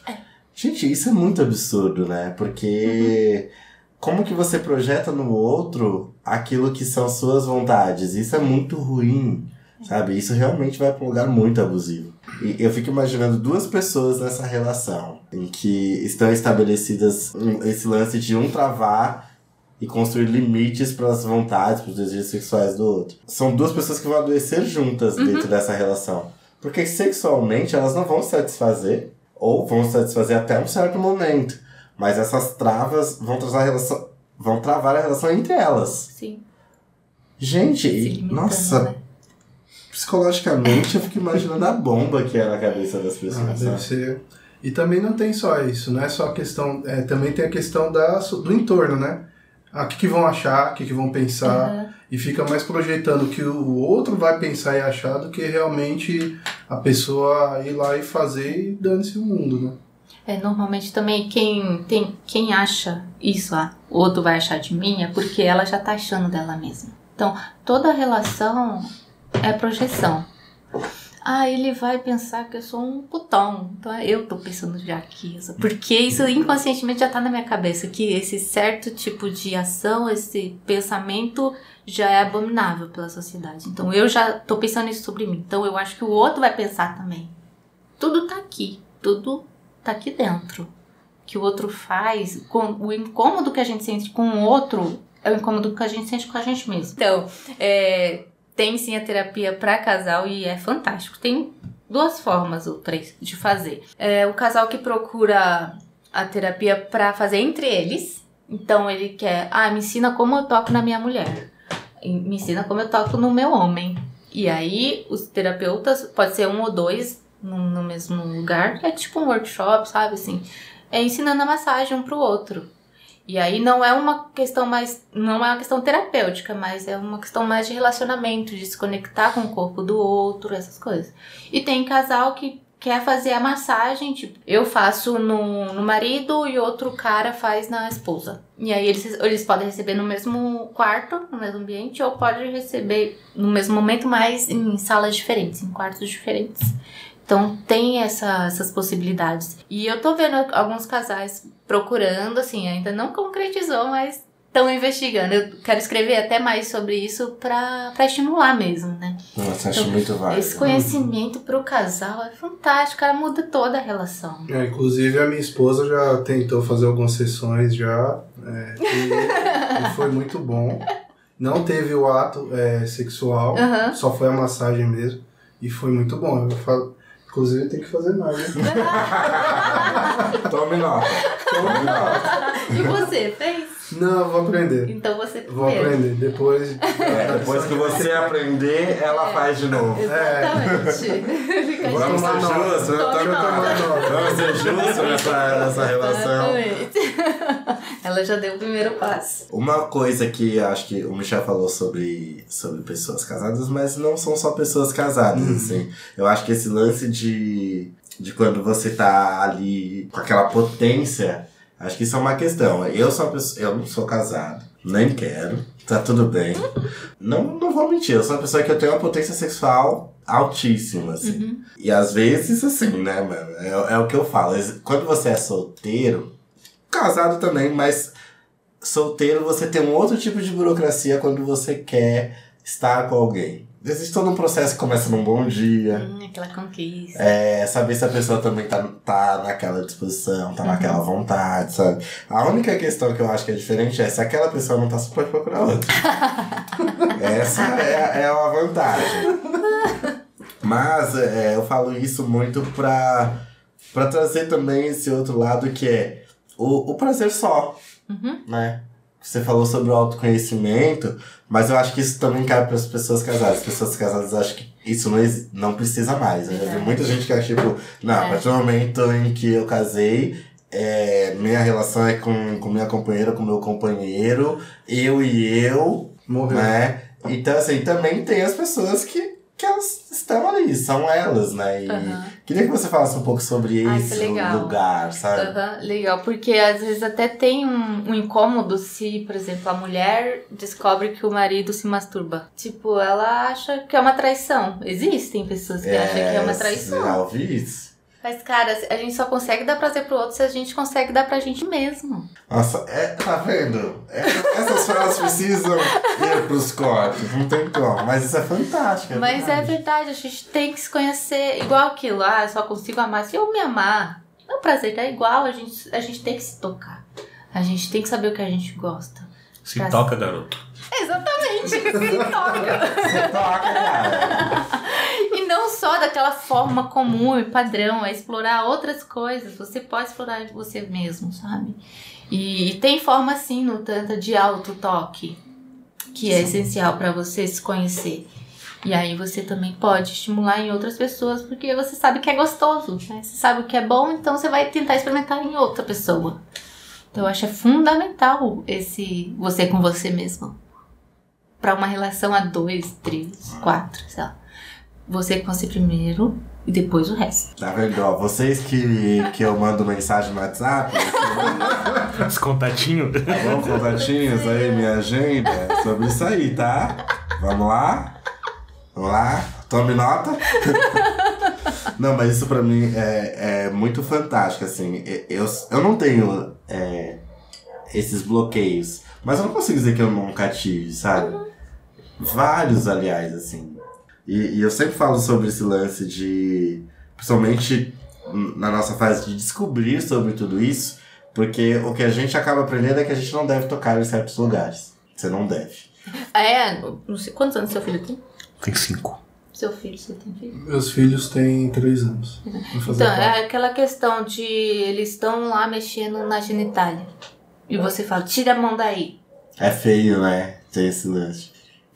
[0.54, 2.36] Gente, isso é muito absurdo, né?
[2.38, 3.50] Porque
[4.00, 8.14] como que você projeta no outro aquilo que são suas vontades?
[8.14, 9.51] Isso é muito ruim.
[9.88, 10.18] Sabe?
[10.18, 12.14] Isso realmente vai para um lugar muito abusivo.
[12.42, 17.34] E eu fico imaginando duas pessoas nessa relação, em que estão estabelecidas
[17.66, 19.32] esse lance de um travar
[19.80, 23.18] e construir limites para as vontades, para os desejos sexuais do outro.
[23.26, 26.32] São duas pessoas que vão adoecer juntas dentro dessa relação.
[26.62, 31.60] Porque sexualmente elas não vão se satisfazer, ou vão se satisfazer até um certo momento.
[31.98, 34.10] Mas essas travas vão trazer a relação.
[34.38, 35.90] vão travar a relação entre elas.
[36.16, 36.40] Sim.
[37.40, 38.96] Gente, limitando, nossa, né?
[39.92, 43.60] Psicologicamente eu fico imaginando a bomba que é na cabeça das Ah, pessoas.
[43.60, 43.82] deve sabe?
[43.82, 44.22] ser.
[44.64, 46.84] E também não tem só isso, não é só a questão.
[46.86, 49.26] É, também tem a questão da, do entorno, né?
[49.74, 51.70] Ah, O que, que vão achar, o que, que vão pensar.
[51.70, 51.90] Aham.
[52.12, 56.38] E fica mais projetando o que o outro vai pensar e achar do que realmente
[56.70, 59.72] a pessoa ir lá e fazer e dane-se o mundo, né?
[60.28, 65.02] É, normalmente também quem, tem, quem acha isso, ah, o outro vai achar de mim,
[65.02, 66.90] é porque ela já tá achando dela mesma.
[67.16, 67.34] Então,
[67.64, 68.84] toda relação
[69.44, 70.26] é projeção.
[71.24, 73.72] Ah, ele vai pensar que eu sou um putão.
[73.80, 75.38] Então eu tô pensando já aqui.
[75.60, 77.88] Porque isso inconscientemente já tá na minha cabeça.
[77.88, 81.54] Que esse certo tipo de ação, esse pensamento
[81.86, 83.70] já é abominável pela sociedade.
[83.70, 85.44] Então eu já tô pensando isso sobre mim.
[85.46, 87.30] Então eu acho que o outro vai pensar também.
[88.00, 88.80] Tudo tá aqui.
[89.00, 89.46] Tudo
[89.84, 90.68] tá aqui dentro.
[91.24, 95.32] Que o outro faz, com o incômodo que a gente sente com o outro é
[95.32, 96.94] o incômodo que a gente sente com a gente mesmo.
[96.94, 97.28] Então,
[97.60, 98.26] é,
[98.56, 101.20] tem sim a terapia para casal e é fantástico.
[101.20, 101.54] Tem
[101.90, 103.84] duas formas ou três de fazer.
[103.98, 105.78] É o casal que procura
[106.12, 108.26] a terapia para fazer entre eles.
[108.50, 111.52] Então ele quer, ah, me ensina como eu toco na minha mulher.
[112.04, 113.98] Me ensina como eu toco no meu homem.
[114.34, 119.20] E aí os terapeutas, pode ser um ou dois no, no mesmo lugar, é tipo
[119.20, 120.42] um workshop, sabe assim,
[120.92, 122.70] é ensinando a massagem um pro outro.
[123.28, 127.20] E aí não é uma questão mais, não é uma questão terapêutica, mas é uma
[127.20, 131.14] questão mais de relacionamento, de se conectar com o corpo do outro, essas coisas.
[131.52, 136.58] E tem casal que quer fazer a massagem, tipo, eu faço no, no marido e
[136.58, 138.44] outro cara faz na esposa.
[138.58, 143.22] E aí eles, eles podem receber no mesmo quarto, no mesmo ambiente, ou pode receber
[143.36, 146.74] no mesmo momento, mas em salas diferentes, em quartos diferentes.
[147.32, 149.56] Então tem essa- essas possibilidades.
[149.70, 155.34] E eu tô vendo alguns casais procurando, assim, ainda não concretizou, mas estão investigando.
[155.34, 159.16] Eu quero escrever até mais sobre isso pra, pra estimular mesmo, né?
[159.38, 160.40] Nossa, acho Então, muito válido.
[160.42, 164.46] Esse conhecimento pro casal é fantástico, cara, muda toda a relação.
[164.50, 170.12] É, inclusive a minha esposa já tentou fazer algumas sessões já é, e, e foi
[170.12, 170.86] muito bom.
[171.40, 173.94] Não teve o ato é, sexual, Aham.
[173.94, 175.22] só foi a massagem mesmo
[175.62, 176.50] e foi muito bom.
[176.52, 177.00] Eu falo,
[177.32, 178.74] inclusive tem que fazer mais, né?
[180.52, 181.08] Tome nota.
[181.50, 182.54] Tome nota.
[182.70, 183.64] E você, fez?
[183.94, 184.90] Não, vou aprender.
[184.90, 185.90] Então você Vou primeiro.
[185.90, 186.16] aprender.
[186.16, 186.78] Depois.
[186.82, 190.02] É, depois que você aprender, ela faz de novo.
[190.02, 191.66] Exatamente.
[191.66, 193.24] Fica Vou Vamos ser justos, nota.
[194.12, 196.58] vamos ser justos nessa, nessa relação.
[196.58, 197.00] Exatamente.
[198.12, 199.46] Ela já deu o primeiro passo.
[199.50, 204.36] Uma coisa que acho que o Michel falou sobre, sobre pessoas casadas, mas não são
[204.36, 205.90] só pessoas casadas, assim.
[206.18, 207.90] Eu acho que esse lance de,
[208.20, 211.48] de quando você tá ali com aquela potência,
[211.80, 212.86] acho que isso é uma questão.
[212.88, 216.54] Eu sou uma pessoa, eu não sou casado, nem quero, tá tudo bem.
[217.20, 221.14] Não, não vou mentir, eu sou uma pessoa que eu tenho uma potência sexual altíssima,
[221.14, 221.44] assim.
[221.44, 221.62] Uhum.
[221.78, 223.52] E às vezes, assim, né, mano?
[223.58, 224.56] É, é o que eu falo.
[224.84, 226.31] Quando você é solteiro,
[226.92, 228.14] casado também, mas
[228.82, 233.68] solteiro você tem um outro tipo de burocracia quando você quer estar com alguém.
[233.84, 235.98] Existe todo um processo que começa num bom dia.
[235.98, 237.18] Hum, aquela conquista.
[237.24, 242.06] É saber se a pessoa também tá, tá naquela disposição, tá naquela vontade, sabe?
[242.30, 245.00] A única questão que eu acho que é diferente é se aquela pessoa não tá,
[245.00, 245.90] você pode procurar outra.
[247.22, 249.40] Essa é, é uma vantagem.
[250.62, 253.34] Mas é, eu falo isso muito pra,
[253.92, 256.22] pra trazer também esse outro lado que é
[256.64, 257.78] o, o prazer só,
[258.10, 258.42] Uhum.
[258.48, 258.82] né?
[259.22, 261.16] Você falou sobre o autoconhecimento,
[261.48, 263.60] mas eu acho que isso também cabe para as pessoas casadas.
[263.60, 265.20] As pessoas casadas acham que isso não,
[265.54, 266.48] não precisa mais.
[266.48, 266.86] Eu já vi Verdade.
[266.86, 268.30] muita gente que acha, tipo, não, a É.
[268.30, 273.32] partir do momento em que eu casei, é, minha relação é com, com minha companheira,
[273.32, 276.58] com meu companheiro, eu e eu, Morreu.
[276.58, 277.02] né?
[277.26, 280.01] Então, assim, também tem as pessoas que, que elas
[280.34, 281.86] estão ali, são elas, né?
[281.86, 282.26] E Aham.
[282.46, 285.42] queria que você falasse um pouco sobre que esse lugar, sabe?
[285.42, 290.46] Aham, legal, porque às vezes até tem um, um incômodo se, por exemplo, a mulher
[290.50, 292.50] descobre que o marido se masturba.
[292.56, 294.80] Tipo, ela acha que é uma traição.
[294.84, 297.04] Existem pessoas que acham que é uma traição.
[297.04, 297.91] Já ouvi isso.
[298.24, 301.26] Mas, cara, a gente só consegue dar prazer pro outro se a gente consegue dar
[301.26, 302.30] pra gente mesmo.
[302.50, 304.04] Nossa, é, tá vendo?
[304.10, 304.22] É,
[304.60, 308.04] essas frases precisam ir pros cortes, não tem como.
[308.06, 309.14] Mas isso é fantástico.
[309.14, 309.68] É Mas é verdade.
[309.68, 312.22] verdade, a gente tem que se conhecer igual aquilo.
[312.22, 314.22] Ah, eu só consigo amar se eu me amar.
[314.48, 317.04] O prazer é igual, a gente, a gente tem que se tocar.
[317.54, 319.31] A gente tem que saber o que a gente gosta.
[319.72, 320.58] Se Pra- toca, garoto.
[320.94, 323.02] Exatamente, se toca.
[323.02, 324.66] Você toca, cara.
[325.32, 329.58] E não só daquela forma comum e padrão, é explorar outras coisas.
[329.58, 331.74] Você pode explorar você mesmo, sabe?
[332.30, 335.38] E, e tem forma sim no Tantra de auto-toque,
[336.14, 338.28] que é essencial para você se conhecer.
[338.84, 343.00] E aí você também pode estimular em outras pessoas, porque você sabe que é gostoso,
[343.10, 343.22] né?
[343.24, 346.42] Você sabe o que é bom, então você vai tentar experimentar em outra pessoa.
[347.12, 350.58] Então eu acho é fundamental esse você com você mesmo.
[351.60, 354.36] Pra uma relação a dois, três, quatro, sei lá.
[355.08, 357.56] Você com você primeiro e depois o resto.
[357.60, 358.00] Tá vendo?
[358.02, 360.96] Ó, vocês que, que eu mando mensagem no WhatsApp,
[362.28, 363.12] Os contatinhos.
[363.12, 363.62] tá bom?
[363.62, 365.52] Contatinhos aí, minha agenda,
[365.84, 366.96] sobre isso aí, tá?
[367.42, 368.16] Vamos lá?
[368.96, 369.44] Vamos lá?
[369.68, 370.32] Tome nota.
[372.00, 375.04] Não, mas isso pra mim é, é muito fantástico, assim.
[375.30, 377.18] Eu, eu não tenho é,
[377.94, 381.36] esses bloqueios, mas eu não consigo dizer que eu nunca tive, sabe?
[382.20, 383.76] Vários, aliás, assim.
[384.28, 386.84] E, e eu sempre falo sobre esse lance de.
[387.16, 387.94] Principalmente
[388.56, 391.00] na nossa fase de descobrir sobre tudo isso,
[391.34, 394.04] porque o que a gente acaba aprendendo é que a gente não deve tocar em
[394.04, 394.94] certos lugares.
[395.16, 395.92] Você não deve.
[396.34, 398.20] É, não sei, quantos anos seu filho tem?
[398.62, 399.21] Tem cinco.
[399.62, 400.56] Seu filho, você tem filho?
[400.56, 402.42] Meus filhos têm três anos.
[402.84, 407.06] Fazer Então, é aquela questão de eles estão lá mexendo na genitália.
[407.70, 409.20] E você fala, tira a mão daí.
[409.60, 410.58] É feio, né?
[410.72, 411.52] Ter esse lance.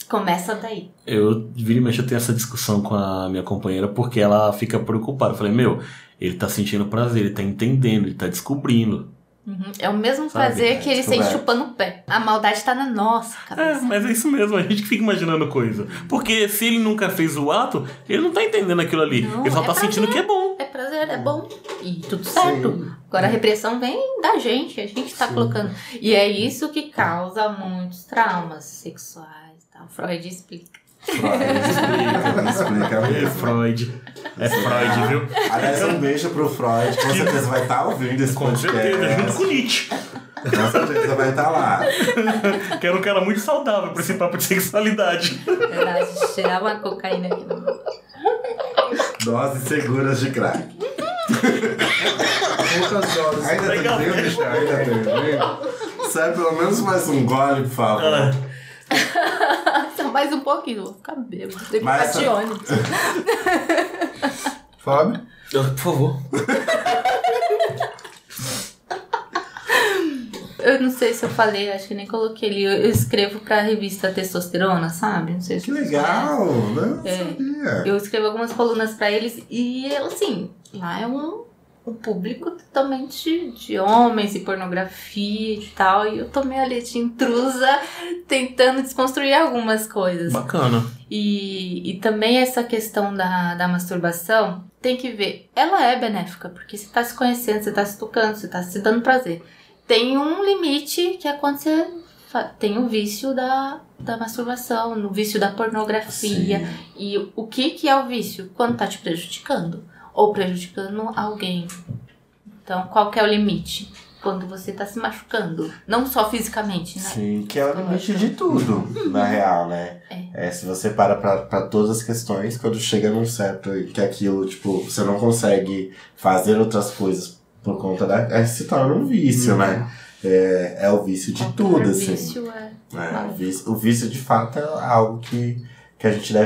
[0.07, 0.91] Começa daí.
[1.07, 4.78] Eu, vira e mexe, eu tenho essa discussão com a minha companheira porque ela fica
[4.78, 5.34] preocupada.
[5.34, 5.82] Eu falei, meu,
[6.22, 9.11] ele tá sentindo prazer, ele tá entendendo, ele tá descobrindo.
[9.48, 9.72] Uhum.
[9.78, 12.04] É o mesmo Sabe, prazer é, que ele sente chupando o pé.
[12.08, 13.82] A maldade tá na nossa É, cabeça.
[13.84, 15.88] mas é isso mesmo, a gente fica imaginando coisa.
[16.10, 19.22] Porque se ele nunca fez o ato, ele não tá entendendo aquilo ali.
[19.22, 19.93] Não, ele só é tá prazer.
[19.93, 20.56] sentindo que é bom.
[20.58, 21.48] É prazer, é bom.
[21.84, 22.96] E tudo certo.
[23.08, 25.70] Agora a repressão vem da gente, a gente tá colocando.
[26.02, 29.64] E é isso que causa muitos traumas sexuais.
[29.72, 29.86] Tá?
[29.88, 30.66] Freud explica.
[31.06, 33.30] Freud explica, explica É mesmo.
[33.36, 34.01] Freud.
[34.39, 35.28] É Freud, viu?
[35.51, 39.38] Aliás, um beijo pro Freud, com certeza vai estar ouvindo esse Com certeza, junto podcast.
[39.38, 39.89] com Nietzsche.
[39.89, 41.82] Com certeza vai estar lá.
[42.80, 45.41] Que era um cara muito saudável pra esse papo de sexualidade.
[45.45, 47.66] Verdade, cheirar uma cocaína aqui no
[49.24, 50.64] Doses seguras de crack.
[52.89, 53.49] Poucas doses.
[53.49, 54.41] Ainda tem vinho, bicho?
[54.43, 56.10] Ainda tem vinho?
[56.10, 58.03] Serve pelo menos mais um gole, por favor.
[58.03, 58.32] Ah,
[60.16, 61.59] mais um pouquinho, vou ficar bêbado.
[61.70, 62.68] Tem que Mas ficar de ônibus.
[64.80, 65.20] Fábio?
[65.51, 66.16] por favor.
[70.59, 72.63] Eu não sei se eu falei, acho que nem coloquei ali.
[72.63, 75.34] Eu escrevo pra revista Testosterona, sabe?
[75.34, 77.18] Não sei se Que legal, não É.
[77.18, 77.84] sabia.
[77.86, 81.45] Eu escrevo algumas colunas pra eles e, assim, lá é um,
[81.86, 86.08] um público totalmente de homens e pornografia e tal.
[86.08, 87.80] E eu tô meio ali de intrusa
[88.28, 90.34] tentando desconstruir algumas coisas.
[90.34, 90.84] Bacana.
[91.10, 96.78] E, e também essa questão da, da masturbação, tem que ver, ela é benéfica, porque
[96.78, 99.44] você tá se conhecendo, você tá se tocando, você tá se dando prazer.
[99.88, 101.88] Tem um limite que é quando você
[102.60, 106.60] tem o vício da, da masturbação, no vício da pornografia.
[106.60, 106.66] Sim.
[106.98, 108.52] E o que, que é o vício?
[108.56, 109.84] Quando tá te prejudicando.
[110.16, 111.68] Ou prejudicando alguém.
[112.63, 113.91] Então, qual que é o limite?
[114.24, 115.72] Quando você tá se machucando.
[115.88, 117.03] Não só fisicamente, né?
[117.03, 119.97] Sim, que é o limite de tudo, na real, né?
[120.34, 120.49] É.
[120.49, 124.84] se você para pra, pra todas as questões, quando chega num certo que aquilo, tipo,
[124.84, 128.22] você não consegue fazer outras coisas por conta da.
[128.22, 129.88] É, se torna um vício, né?
[130.24, 132.16] É, é o vício de Qualquer tudo, assim.
[132.16, 135.63] vício é É, o, vício, o vício, de fato, é algo que,
[135.99, 136.43] que a gente deve